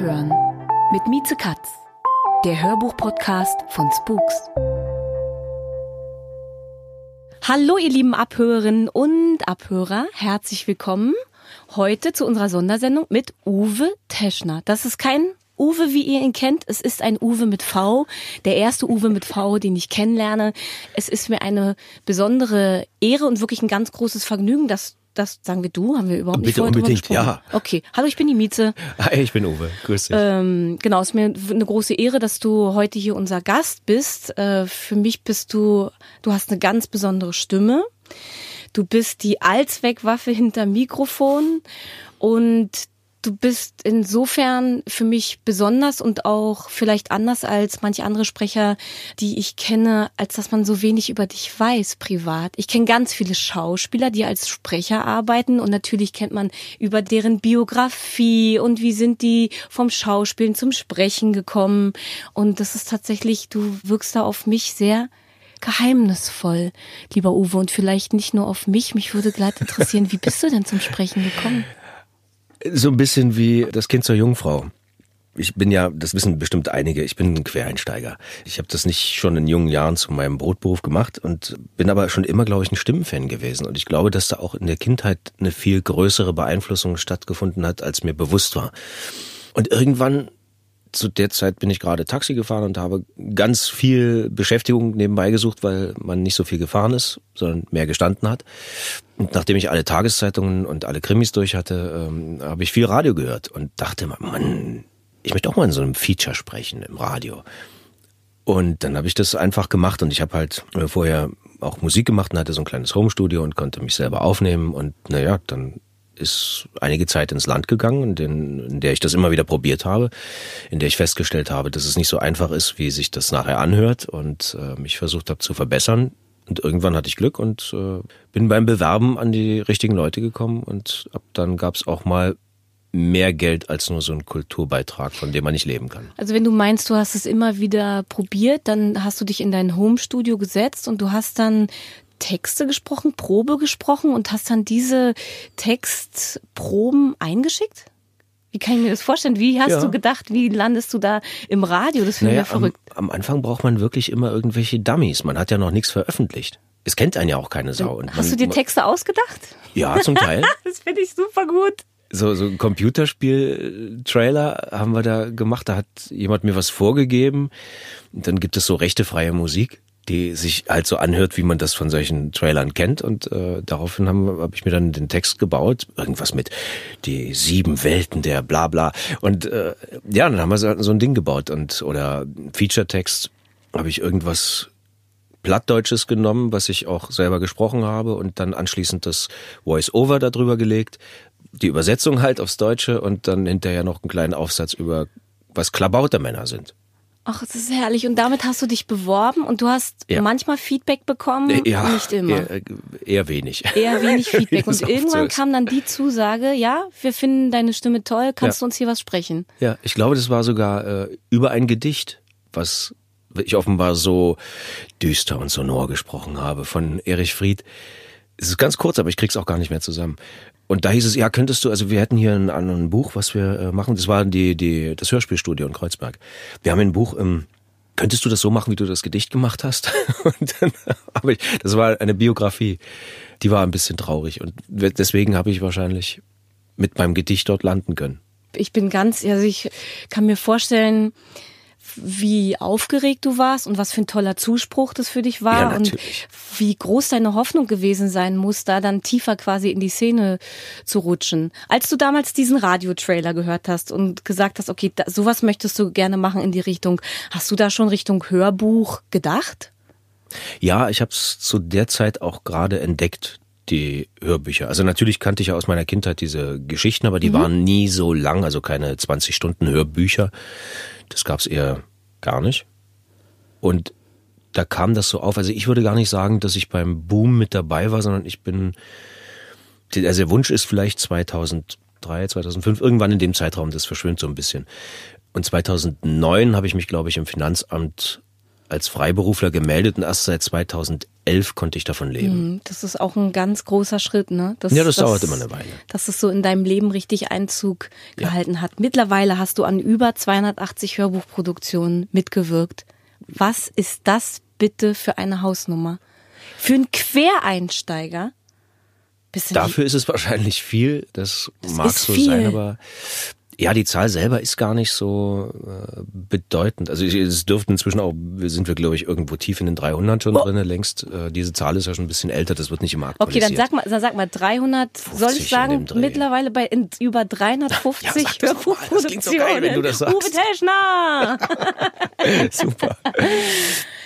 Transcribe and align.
Abhören 0.00 0.32
mit 0.92 1.06
Mieze 1.08 1.36
Katz, 1.36 1.68
der 2.46 2.62
Hörbuch-Podcast 2.62 3.64
von 3.68 3.86
Spooks. 3.92 4.34
Hallo, 7.46 7.76
ihr 7.76 7.90
lieben 7.90 8.14
Abhörerinnen 8.14 8.88
und 8.88 9.46
Abhörer, 9.46 10.06
herzlich 10.14 10.66
willkommen 10.66 11.12
heute 11.76 12.14
zu 12.14 12.24
unserer 12.24 12.48
Sondersendung 12.48 13.04
mit 13.10 13.34
Uwe 13.44 13.92
Teschner. 14.08 14.62
Das 14.64 14.86
ist 14.86 14.96
kein 14.96 15.26
Uwe, 15.58 15.92
wie 15.92 16.04
ihr 16.04 16.22
ihn 16.22 16.32
kennt. 16.32 16.64
Es 16.66 16.80
ist 16.80 17.02
ein 17.02 17.18
Uwe 17.20 17.44
mit 17.44 17.62
V, 17.62 18.06
der 18.46 18.56
erste 18.56 18.88
Uwe 18.88 19.10
mit 19.10 19.26
V, 19.26 19.58
den 19.58 19.76
ich 19.76 19.90
kennenlerne. 19.90 20.54
Es 20.94 21.10
ist 21.10 21.28
mir 21.28 21.42
eine 21.42 21.76
besondere 22.06 22.86
Ehre 23.02 23.26
und 23.26 23.40
wirklich 23.40 23.60
ein 23.60 23.68
ganz 23.68 23.92
großes 23.92 24.24
Vergnügen, 24.24 24.66
dass 24.66 24.96
das 25.14 25.40
sagen 25.42 25.62
wir 25.62 25.70
du, 25.70 25.96
haben 25.96 26.08
wir 26.08 26.18
überhaupt 26.18 26.40
nicht 26.40 26.48
Bitte 26.48 26.60
vorher 26.60 26.72
drüber 26.72 26.86
unbedingt, 26.86 27.08
gesprochen. 27.08 27.26
ja. 27.26 27.42
Okay, 27.52 27.82
hallo, 27.94 28.06
ich 28.06 28.16
bin 28.16 28.26
die 28.26 28.34
Mieze. 28.34 28.74
Hi, 28.98 29.20
ich 29.20 29.32
bin 29.32 29.44
Uwe. 29.44 29.70
Grüß 29.84 30.08
dich. 30.08 30.16
Ähm, 30.18 30.78
genau, 30.80 31.00
es 31.00 31.08
ist 31.08 31.14
mir 31.14 31.24
eine 31.50 31.64
große 31.64 31.94
Ehre, 31.94 32.18
dass 32.18 32.38
du 32.38 32.74
heute 32.74 32.98
hier 32.98 33.16
unser 33.16 33.40
Gast 33.40 33.86
bist. 33.86 34.36
Äh, 34.38 34.66
für 34.66 34.96
mich 34.96 35.22
bist 35.24 35.52
du, 35.54 35.90
du 36.22 36.32
hast 36.32 36.50
eine 36.50 36.58
ganz 36.58 36.86
besondere 36.86 37.32
Stimme. 37.32 37.84
Du 38.72 38.84
bist 38.84 39.22
die 39.24 39.42
Allzweckwaffe 39.42 40.30
hinter 40.30 40.66
Mikrofon 40.66 41.62
und 42.18 42.70
du 43.22 43.36
bist 43.36 43.80
insofern 43.84 44.82
für 44.86 45.04
mich 45.04 45.40
besonders 45.44 46.00
und 46.00 46.24
auch 46.24 46.70
vielleicht 46.70 47.10
anders 47.10 47.44
als 47.44 47.82
manche 47.82 48.04
andere 48.04 48.24
Sprecher, 48.24 48.76
die 49.18 49.38
ich 49.38 49.56
kenne, 49.56 50.10
als 50.16 50.34
dass 50.36 50.50
man 50.50 50.64
so 50.64 50.82
wenig 50.82 51.10
über 51.10 51.26
dich 51.26 51.58
weiß 51.58 51.96
privat. 51.96 52.52
Ich 52.56 52.68
kenne 52.68 52.86
ganz 52.86 53.12
viele 53.12 53.34
Schauspieler, 53.34 54.10
die 54.10 54.24
als 54.24 54.48
Sprecher 54.48 55.04
arbeiten 55.04 55.60
und 55.60 55.70
natürlich 55.70 56.12
kennt 56.12 56.32
man 56.32 56.50
über 56.78 57.02
deren 57.02 57.40
Biografie 57.40 58.58
und 58.58 58.80
wie 58.80 58.92
sind 58.92 59.22
die 59.22 59.50
vom 59.68 59.90
Schauspielen 59.90 60.54
zum 60.54 60.72
Sprechen 60.72 61.32
gekommen. 61.32 61.92
Und 62.32 62.60
das 62.60 62.74
ist 62.74 62.88
tatsächlich, 62.88 63.48
du 63.48 63.78
wirkst 63.82 64.16
da 64.16 64.22
auf 64.22 64.46
mich 64.46 64.72
sehr 64.72 65.08
geheimnisvoll, 65.60 66.72
lieber 67.14 67.32
Uwe, 67.32 67.58
und 67.58 67.70
vielleicht 67.70 68.14
nicht 68.14 68.32
nur 68.32 68.46
auf 68.46 68.66
mich. 68.66 68.94
Mich 68.94 69.12
würde 69.12 69.30
glatt 69.30 69.60
interessieren, 69.60 70.10
wie 70.10 70.16
bist 70.16 70.42
du 70.42 70.48
denn 70.48 70.64
zum 70.64 70.80
Sprechen 70.80 71.22
gekommen? 71.22 71.64
So 72.72 72.90
ein 72.90 72.96
bisschen 72.96 73.36
wie 73.36 73.66
das 73.70 73.88
Kind 73.88 74.04
zur 74.04 74.16
Jungfrau. 74.16 74.70
Ich 75.36 75.54
bin 75.54 75.70
ja, 75.70 75.90
das 75.90 76.12
wissen 76.12 76.38
bestimmt 76.38 76.68
einige, 76.68 77.02
ich 77.02 77.16
bin 77.16 77.34
ein 77.34 77.44
Quereinsteiger. 77.44 78.18
Ich 78.44 78.58
habe 78.58 78.68
das 78.68 78.84
nicht 78.84 79.14
schon 79.14 79.36
in 79.36 79.46
jungen 79.46 79.68
Jahren 79.68 79.96
zu 79.96 80.12
meinem 80.12 80.38
Brotberuf 80.38 80.82
gemacht 80.82 81.18
und 81.18 81.56
bin 81.76 81.88
aber 81.88 82.08
schon 82.08 82.24
immer, 82.24 82.44
glaube 82.44 82.64
ich, 82.64 82.72
ein 82.72 82.76
Stimmenfan 82.76 83.28
gewesen. 83.28 83.66
Und 83.66 83.78
ich 83.78 83.84
glaube, 83.84 84.10
dass 84.10 84.28
da 84.28 84.38
auch 84.38 84.54
in 84.54 84.66
der 84.66 84.76
Kindheit 84.76 85.32
eine 85.38 85.52
viel 85.52 85.80
größere 85.80 86.32
Beeinflussung 86.32 86.96
stattgefunden 86.96 87.64
hat, 87.64 87.82
als 87.82 88.02
mir 88.02 88.12
bewusst 88.12 88.56
war. 88.56 88.72
Und 89.54 89.68
irgendwann 89.68 90.30
zu 90.92 91.08
der 91.08 91.30
Zeit 91.30 91.58
bin 91.58 91.70
ich 91.70 91.80
gerade 91.80 92.04
Taxi 92.04 92.34
gefahren 92.34 92.64
und 92.64 92.78
habe 92.78 93.04
ganz 93.34 93.68
viel 93.68 94.28
Beschäftigung 94.30 94.96
nebenbei 94.96 95.30
gesucht, 95.30 95.62
weil 95.62 95.94
man 95.98 96.22
nicht 96.22 96.34
so 96.34 96.44
viel 96.44 96.58
gefahren 96.58 96.92
ist, 96.92 97.20
sondern 97.34 97.64
mehr 97.70 97.86
gestanden 97.86 98.28
hat. 98.28 98.44
Und 99.16 99.34
nachdem 99.34 99.56
ich 99.56 99.70
alle 99.70 99.84
Tageszeitungen 99.84 100.66
und 100.66 100.84
alle 100.84 101.00
Krimis 101.00 101.32
durch 101.32 101.54
hatte, 101.54 102.08
ähm, 102.08 102.38
habe 102.42 102.62
ich 102.62 102.72
viel 102.72 102.86
Radio 102.86 103.14
gehört 103.14 103.48
und 103.48 103.70
dachte, 103.76 104.06
Mann, 104.06 104.84
ich 105.22 105.32
möchte 105.32 105.48
auch 105.48 105.56
mal 105.56 105.64
in 105.64 105.72
so 105.72 105.82
einem 105.82 105.94
Feature 105.94 106.34
sprechen 106.34 106.82
im 106.82 106.96
Radio. 106.96 107.42
Und 108.44 108.82
dann 108.82 108.96
habe 108.96 109.06
ich 109.06 109.14
das 109.14 109.34
einfach 109.34 109.68
gemacht 109.68 110.02
und 110.02 110.12
ich 110.12 110.20
habe 110.20 110.36
halt 110.36 110.64
äh, 110.74 110.88
vorher 110.88 111.30
auch 111.60 111.82
Musik 111.82 112.06
gemacht 112.06 112.32
und 112.32 112.38
hatte 112.38 112.52
so 112.52 112.62
ein 112.62 112.64
kleines 112.64 112.94
Homestudio 112.94 113.42
und 113.42 113.54
konnte 113.54 113.82
mich 113.82 113.94
selber 113.94 114.22
aufnehmen 114.22 114.72
und 114.72 114.94
naja, 115.08 115.38
dann 115.46 115.80
ist 116.20 116.68
einige 116.80 117.06
Zeit 117.06 117.32
ins 117.32 117.46
Land 117.46 117.68
gegangen, 117.68 118.16
in, 118.16 118.58
in 118.60 118.80
der 118.80 118.92
ich 118.92 119.00
das 119.00 119.14
immer 119.14 119.30
wieder 119.30 119.44
probiert 119.44 119.84
habe, 119.84 120.10
in 120.70 120.78
der 120.78 120.88
ich 120.88 120.96
festgestellt 120.96 121.50
habe, 121.50 121.70
dass 121.70 121.84
es 121.84 121.96
nicht 121.96 122.08
so 122.08 122.18
einfach 122.18 122.50
ist, 122.50 122.78
wie 122.78 122.90
sich 122.90 123.10
das 123.10 123.32
nachher 123.32 123.58
anhört 123.58 124.08
und 124.08 124.56
äh, 124.58 124.80
mich 124.80 124.98
versucht 124.98 125.30
habe 125.30 125.38
zu 125.38 125.54
verbessern. 125.54 126.12
Und 126.48 126.58
irgendwann 126.64 126.96
hatte 126.96 127.08
ich 127.08 127.16
Glück 127.16 127.38
und 127.38 127.72
äh, 127.74 128.00
bin 128.32 128.48
beim 128.48 128.66
Bewerben 128.66 129.18
an 129.18 129.30
die 129.30 129.60
richtigen 129.60 129.94
Leute 129.94 130.20
gekommen 130.20 130.62
und 130.62 131.08
ab 131.12 131.22
dann 131.32 131.56
gab 131.56 131.76
es 131.76 131.86
auch 131.86 132.04
mal 132.04 132.36
mehr 132.92 133.32
Geld 133.32 133.70
als 133.70 133.88
nur 133.88 134.02
so 134.02 134.12
ein 134.12 134.24
Kulturbeitrag, 134.24 135.12
von 135.12 135.32
dem 135.32 135.44
man 135.44 135.52
nicht 135.52 135.64
leben 135.64 135.88
kann. 135.88 136.10
Also 136.16 136.34
wenn 136.34 136.44
du 136.44 136.50
meinst, 136.50 136.90
du 136.90 136.96
hast 136.96 137.14
es 137.14 137.24
immer 137.26 137.58
wieder 137.58 138.02
probiert, 138.08 138.62
dann 138.64 139.04
hast 139.04 139.20
du 139.20 139.24
dich 139.24 139.40
in 139.40 139.52
dein 139.52 139.76
Homestudio 139.76 140.38
gesetzt 140.38 140.88
und 140.88 141.00
du 141.00 141.12
hast 141.12 141.38
dann 141.38 141.68
Texte 142.20 142.68
gesprochen, 142.68 143.14
Probe 143.14 143.58
gesprochen 143.58 144.14
und 144.14 144.30
hast 144.30 144.48
dann 144.50 144.64
diese 144.64 145.14
Textproben 145.56 147.16
eingeschickt? 147.18 147.86
Wie 148.52 148.58
kann 148.58 148.74
ich 148.76 148.80
mir 148.80 148.90
das 148.90 149.02
vorstellen? 149.02 149.38
Wie 149.38 149.60
hast 149.60 149.70
Ja. 149.70 149.80
du 149.80 149.90
gedacht, 149.90 150.32
wie 150.32 150.48
landest 150.48 150.92
du 150.94 150.98
da 150.98 151.20
im 151.48 151.62
Radio? 151.64 152.04
Das 152.04 152.18
finde 152.18 152.32
ich 152.32 152.36
ja 152.36 152.42
am, 152.42 152.46
verrückt. 152.48 152.78
am 152.94 153.10
Anfang 153.10 153.42
braucht 153.42 153.62
man 153.64 153.80
wirklich 153.80 154.10
immer 154.10 154.30
irgendwelche 154.32 154.78
Dummies. 154.80 155.24
Man 155.24 155.38
hat 155.38 155.50
ja 155.50 155.58
noch 155.58 155.70
nichts 155.72 155.90
veröffentlicht. 155.90 156.58
Es 156.84 156.96
kennt 156.96 157.16
einen 157.16 157.28
ja 157.28 157.36
auch 157.36 157.50
keine 157.50 157.74
Sau. 157.74 157.94
Und 157.98 158.16
Hast 158.16 158.30
man, 158.30 158.38
du 158.38 158.46
dir 158.46 158.50
Texte 158.50 158.84
ausgedacht? 158.84 159.40
Ja, 159.74 160.00
zum 160.00 160.14
Teil. 160.16 160.42
Das 160.64 160.78
finde 160.80 161.02
ich 161.02 161.10
super 161.14 161.46
gut. 161.46 161.74
so, 162.10 162.34
so 162.34 162.46
ein 162.46 162.58
Computerspiel-Trailer 162.58 164.68
haben 164.72 164.92
wir 164.94 165.02
da 165.02 165.30
gemacht. 165.30 165.68
Da 165.68 165.76
hat 165.76 165.86
jemand 166.08 166.42
mir 166.44 166.56
was 166.56 166.70
vorgegeben. 166.70 167.50
Und 168.12 168.26
dann 168.26 168.40
gibt 168.40 168.56
es 168.56 168.66
so 168.66 168.74
rechtefreie 168.74 169.32
Musik, 169.32 169.80
die 170.10 170.34
sich 170.34 170.64
halt 170.68 170.88
so 170.88 170.96
anhört, 170.96 171.36
wie 171.36 171.44
man 171.44 171.56
das 171.56 171.72
von 171.72 171.88
solchen 171.88 172.32
Trailern 172.32 172.74
kennt. 172.74 173.00
Und 173.00 173.30
äh, 173.30 173.62
daraufhin 173.64 174.08
habe 174.08 174.38
hab 174.40 174.54
ich 174.56 174.64
mir 174.64 174.72
dann 174.72 174.90
den 174.90 175.08
Text 175.08 175.38
gebaut. 175.38 175.86
Irgendwas 175.96 176.34
mit 176.34 176.50
die 177.04 177.32
sieben 177.32 177.84
Welten 177.84 178.20
der 178.20 178.42
bla 178.42 178.66
bla. 178.66 178.90
Und 179.20 179.46
äh, 179.46 179.76
ja, 180.10 180.28
dann 180.28 180.40
haben 180.40 180.48
wir 180.48 180.58
so, 180.58 180.82
so 180.82 180.90
ein 180.90 180.98
Ding 180.98 181.14
gebaut. 181.14 181.48
Und 181.48 181.82
oder 181.82 182.26
Feature-Text 182.52 183.30
habe 183.72 183.88
ich 183.88 184.00
irgendwas 184.00 184.70
Plattdeutsches 185.44 186.08
genommen, 186.08 186.52
was 186.52 186.68
ich 186.68 186.88
auch 186.88 187.12
selber 187.12 187.38
gesprochen 187.38 187.84
habe 187.84 188.14
und 188.14 188.40
dann 188.40 188.52
anschließend 188.52 189.06
das 189.06 189.28
Voice-Over 189.64 190.18
darüber 190.18 190.56
gelegt, 190.56 190.98
die 191.52 191.68
Übersetzung 191.68 192.20
halt 192.20 192.40
aufs 192.40 192.56
Deutsche 192.56 193.00
und 193.00 193.28
dann 193.28 193.46
hinterher 193.46 193.84
noch 193.84 194.02
einen 194.02 194.10
kleinen 194.10 194.34
Aufsatz 194.34 194.74
über 194.74 195.06
was 195.54 195.70
Klabautermänner 195.70 196.48
sind. 196.48 196.74
Ach, 197.24 197.40
das 197.40 197.54
ist 197.54 197.70
herrlich. 197.70 198.06
Und 198.06 198.16
damit 198.16 198.44
hast 198.44 198.62
du 198.62 198.66
dich 198.66 198.86
beworben 198.86 199.42
und 199.44 199.60
du 199.60 199.68
hast 199.68 200.06
Ja. 200.08 200.22
manchmal 200.22 200.56
Feedback 200.56 201.04
bekommen, 201.04 201.62
Ja, 201.66 201.88
nicht 201.90 202.12
immer. 202.12 202.48
Eher, 202.50 202.60
eher 203.04 203.28
wenig. 203.28 203.62
Eher 203.76 204.00
wenig 204.02 204.28
Feedback. 204.30 204.66
Und 204.66 204.80
irgendwann 204.80 205.28
so 205.30 205.36
kam 205.36 205.52
dann 205.52 205.66
die 205.66 205.84
Zusage, 205.84 206.52
ja, 206.52 206.84
wir 207.02 207.12
finden 207.12 207.50
deine 207.50 207.74
Stimme 207.74 208.02
toll, 208.04 208.32
kannst 208.34 208.58
Ja. 208.58 208.60
du 208.60 208.64
uns 208.66 208.76
hier 208.76 208.86
was 208.86 209.00
sprechen? 209.00 209.44
Ja, 209.60 209.76
ich 209.82 209.92
glaube, 209.94 210.14
das 210.14 210.30
war 210.30 210.42
sogar 210.44 210.86
äh, 210.86 211.18
über 211.28 211.50
ein 211.50 211.66
Gedicht, 211.66 212.20
was 212.52 212.94
ich 213.44 213.54
offenbar 213.54 213.94
so 213.94 214.36
düster 215.02 215.38
und 215.38 215.50
sonor 215.50 215.88
gesprochen 215.88 216.40
habe 216.40 216.64
von 216.64 217.00
Erich 217.04 217.34
Fried. 217.34 217.64
Es 218.38 218.48
ist 218.48 218.56
ganz 218.56 218.78
kurz, 218.78 218.98
aber 218.98 219.10
ich 219.10 219.16
krieg's 219.16 219.36
auch 219.36 219.46
gar 219.46 219.58
nicht 219.58 219.70
mehr 219.70 219.80
zusammen. 219.82 220.16
Und 220.70 220.84
da 220.84 220.90
hieß 220.90 221.04
es, 221.04 221.16
ja, 221.16 221.30
könntest 221.30 221.64
du, 221.64 221.70
also 221.70 221.90
wir 221.90 221.98
hätten 221.98 222.16
hier 222.16 222.32
ein, 222.32 222.48
ein 222.48 222.90
Buch, 222.90 223.16
was 223.16 223.34
wir 223.34 223.58
äh, 223.58 223.72
machen. 223.72 223.96
Das 223.96 224.06
war 224.06 224.24
die, 224.24 224.54
die, 224.54 224.94
das 224.94 225.10
Hörspielstudio 225.10 225.66
in 225.66 225.72
Kreuzberg. 225.72 226.20
Wir 226.62 226.70
haben 226.70 226.78
ein 226.78 226.92
Buch, 226.92 227.18
ähm, 227.18 227.46
könntest 227.96 228.24
du 228.24 228.28
das 228.28 228.40
so 228.40 228.52
machen, 228.52 228.70
wie 228.70 228.76
du 228.76 228.86
das 228.86 229.02
Gedicht 229.02 229.32
gemacht 229.32 229.64
hast? 229.64 229.92
Und 230.22 230.54
dann 230.60 230.70
habe 231.12 231.32
ich, 231.32 231.38
das 231.60 231.76
war 231.76 232.00
eine 232.00 232.14
Biografie, 232.14 232.78
die 233.42 233.50
war 233.50 233.64
ein 233.64 233.72
bisschen 233.72 233.96
traurig 233.96 234.42
und 234.42 234.52
deswegen 234.68 235.34
habe 235.34 235.50
ich 235.50 235.60
wahrscheinlich 235.60 236.22
mit 236.76 236.98
meinem 236.98 237.14
Gedicht 237.14 237.48
dort 237.48 237.64
landen 237.64 237.96
können. 237.96 238.20
Ich 238.54 238.72
bin 238.72 238.90
ganz, 238.90 239.24
also 239.24 239.42
ich 239.42 239.70
kann 240.08 240.26
mir 240.26 240.36
vorstellen, 240.36 241.12
wie 241.96 242.58
aufgeregt 242.58 243.24
du 243.24 243.38
warst 243.38 243.66
und 243.66 243.78
was 243.78 243.92
für 243.92 244.02
ein 244.02 244.06
toller 244.06 244.36
Zuspruch 244.36 244.92
das 244.92 245.08
für 245.08 245.22
dich 245.22 245.42
war 245.42 245.72
Ja, 245.72 245.76
und 245.76 245.96
wie 246.58 246.74
groß 246.74 247.10
deine 247.10 247.34
Hoffnung 247.34 247.66
gewesen 247.66 248.08
sein 248.08 248.36
muss, 248.36 248.64
da 248.64 248.80
dann 248.80 249.02
tiefer 249.02 249.36
quasi 249.36 249.70
in 249.70 249.80
die 249.80 249.88
Szene 249.88 250.38
zu 250.84 251.00
rutschen. 251.00 251.52
Als 251.68 251.88
du 251.88 251.96
damals 251.96 252.32
diesen 252.32 252.56
Radiotrailer 252.56 253.34
gehört 253.34 253.68
hast 253.68 253.92
und 253.92 254.24
gesagt 254.24 254.58
hast, 254.58 254.70
okay, 254.70 254.92
da, 254.94 255.04
sowas 255.06 255.42
möchtest 255.42 255.78
du 255.78 255.90
gerne 255.90 256.16
machen 256.16 256.42
in 256.42 256.52
die 256.52 256.60
Richtung, 256.60 257.00
hast 257.30 257.50
du 257.50 257.56
da 257.56 257.70
schon 257.70 257.88
Richtung 257.88 258.24
Hörbuch 258.28 259.02
gedacht? 259.10 259.72
Ja, 260.60 260.88
ich 260.88 261.00
habe 261.00 261.10
es 261.10 261.38
zu 261.38 261.58
der 261.58 261.86
Zeit 261.86 262.22
auch 262.22 262.44
gerade 262.44 262.80
entdeckt, 262.80 263.40
die 263.70 264.08
Hörbücher. 264.22 264.68
Also 264.68 264.82
natürlich 264.82 265.20
kannte 265.20 265.42
ich 265.42 265.48
ja 265.48 265.54
aus 265.54 265.66
meiner 265.66 265.84
Kindheit 265.84 266.20
diese 266.20 266.60
Geschichten, 266.60 267.06
aber 267.06 267.20
die 267.20 267.30
mhm. 267.30 267.34
waren 267.34 267.64
nie 267.64 267.88
so 267.88 268.12
lang, 268.12 268.44
also 268.44 268.60
keine 268.60 268.96
20 268.96 269.34
Stunden 269.34 269.68
Hörbücher. 269.68 270.30
Das 271.10 271.24
gab's 271.24 271.46
eher 271.46 271.82
gar 272.22 272.40
nicht. 272.40 272.66
Und 273.60 273.92
da 274.52 274.64
kam 274.64 274.94
das 274.94 275.08
so 275.08 275.20
auf. 275.20 275.36
Also 275.36 275.52
ich 275.52 275.68
würde 275.68 275.82
gar 275.82 275.94
nicht 275.94 276.08
sagen, 276.08 276.40
dass 276.40 276.56
ich 276.56 276.68
beim 276.68 277.06
Boom 277.06 277.38
mit 277.38 277.54
dabei 277.54 277.92
war, 277.92 278.02
sondern 278.02 278.24
ich 278.24 278.40
bin, 278.40 278.72
also 279.94 280.22
der 280.22 280.30
Wunsch 280.30 280.50
ist 280.50 280.64
vielleicht 280.64 280.98
2003, 280.98 282.28
2005, 282.28 282.80
irgendwann 282.80 283.12
in 283.12 283.18
dem 283.18 283.34
Zeitraum, 283.34 283.70
das 283.70 283.84
verschwimmt 283.84 284.18
so 284.18 284.26
ein 284.26 284.34
bisschen. 284.34 284.66
Und 285.32 285.44
2009 285.44 286.56
habe 286.56 286.66
ich 286.66 286.74
mich, 286.74 286.88
glaube 286.88 287.08
ich, 287.10 287.16
im 287.16 287.26
Finanzamt 287.26 288.22
als 288.70 288.88
Freiberufler 288.88 289.50
gemeldet 289.50 289.96
und 289.96 290.02
erst 290.02 290.24
seit 290.24 290.42
2011 290.42 291.54
konnte 291.54 291.78
ich 291.78 291.84
davon 291.84 292.10
leben. 292.10 292.52
Mhm, 292.52 292.60
das 292.64 292.84
ist 292.84 293.00
auch 293.00 293.16
ein 293.16 293.32
ganz 293.32 293.64
großer 293.64 293.98
Schritt, 293.98 294.30
ne? 294.30 294.56
Das, 294.60 294.72
ja, 294.72 294.84
das, 294.84 294.96
das 294.96 295.04
dauert 295.04 295.22
immer 295.24 295.36
eine 295.36 295.50
Weile. 295.50 295.68
Dass 295.88 296.08
es 296.08 296.20
so 296.20 296.28
in 296.28 296.42
deinem 296.42 296.64
Leben 296.64 296.90
richtig 296.90 297.30
Einzug 297.30 297.90
gehalten 298.16 298.54
ja. 298.54 298.60
hat. 298.60 298.80
Mittlerweile 298.80 299.38
hast 299.38 299.58
du 299.58 299.64
an 299.64 299.78
über 299.80 300.14
280 300.14 300.98
Hörbuchproduktionen 300.98 302.08
mitgewirkt. 302.12 302.84
Was 303.26 303.68
ist 303.68 304.02
das 304.04 304.40
bitte 304.58 304.94
für 304.94 305.18
eine 305.18 305.42
Hausnummer? 305.42 305.98
Für 306.56 306.74
einen 306.74 306.90
Quereinsteiger? 306.90 308.32
Dafür 309.50 309.84
ist 309.84 309.94
es 309.94 310.08
wahrscheinlich 310.08 310.62
viel, 310.62 311.06
das, 311.12 311.52
das 311.62 311.72
mag 311.74 311.90
so 311.90 312.12
viel. 312.12 312.24
sein, 312.24 312.46
aber 312.46 312.78
ja, 313.60 313.74
die 313.74 313.84
Zahl 313.84 314.08
selber 314.08 314.40
ist 314.40 314.56
gar 314.56 314.72
nicht 314.72 314.90
so 314.92 315.52
äh, 315.66 316.02
bedeutend. 316.06 316.88
Also 316.88 317.04
es 317.04 317.44
dürften 317.44 317.72
inzwischen 317.72 318.00
auch, 318.00 318.14
sind 318.38 318.68
wir 318.68 318.74
glaube 318.74 318.96
ich 318.96 319.06
irgendwo 319.06 319.36
tief 319.36 319.60
in 319.60 319.66
den 319.66 319.74
300 319.74 320.22
schon 320.22 320.36
oh. 320.36 320.44
drin 320.44 320.56
längst. 320.56 321.04
Äh, 321.04 321.30
diese 321.30 321.52
Zahl 321.52 321.76
ist 321.76 321.86
ja 321.86 321.94
schon 321.94 322.06
ein 322.06 322.08
bisschen 322.08 322.30
älter, 322.30 322.54
das 322.54 322.70
wird 322.70 322.80
nicht 322.80 322.94
immer 322.94 323.08
aktualisiert. 323.08 323.44
Okay, 323.44 323.54
dann 323.54 323.66
sag 323.66 323.72
mal, 323.72 323.84
dann 323.88 324.00
sag 324.00 324.16
mal 324.16 324.28
300, 324.30 324.96
soll 324.96 325.32
ich 325.32 325.48
sagen, 325.50 325.84
mittlerweile 325.94 326.50
bei 326.50 326.64
in, 326.64 326.88
über 327.00 327.26
350 327.26 328.22
ja, 328.22 328.48
Hörbuchproduktionen. 328.48 329.20
So 329.20 329.36
geil, 329.36 329.62
wenn 329.62 329.74
du 329.74 329.82
das 329.82 329.98
sagst. 329.98 330.16
Uwe 330.16 330.30
Teschner! 330.30 331.38
Super. 332.50 332.96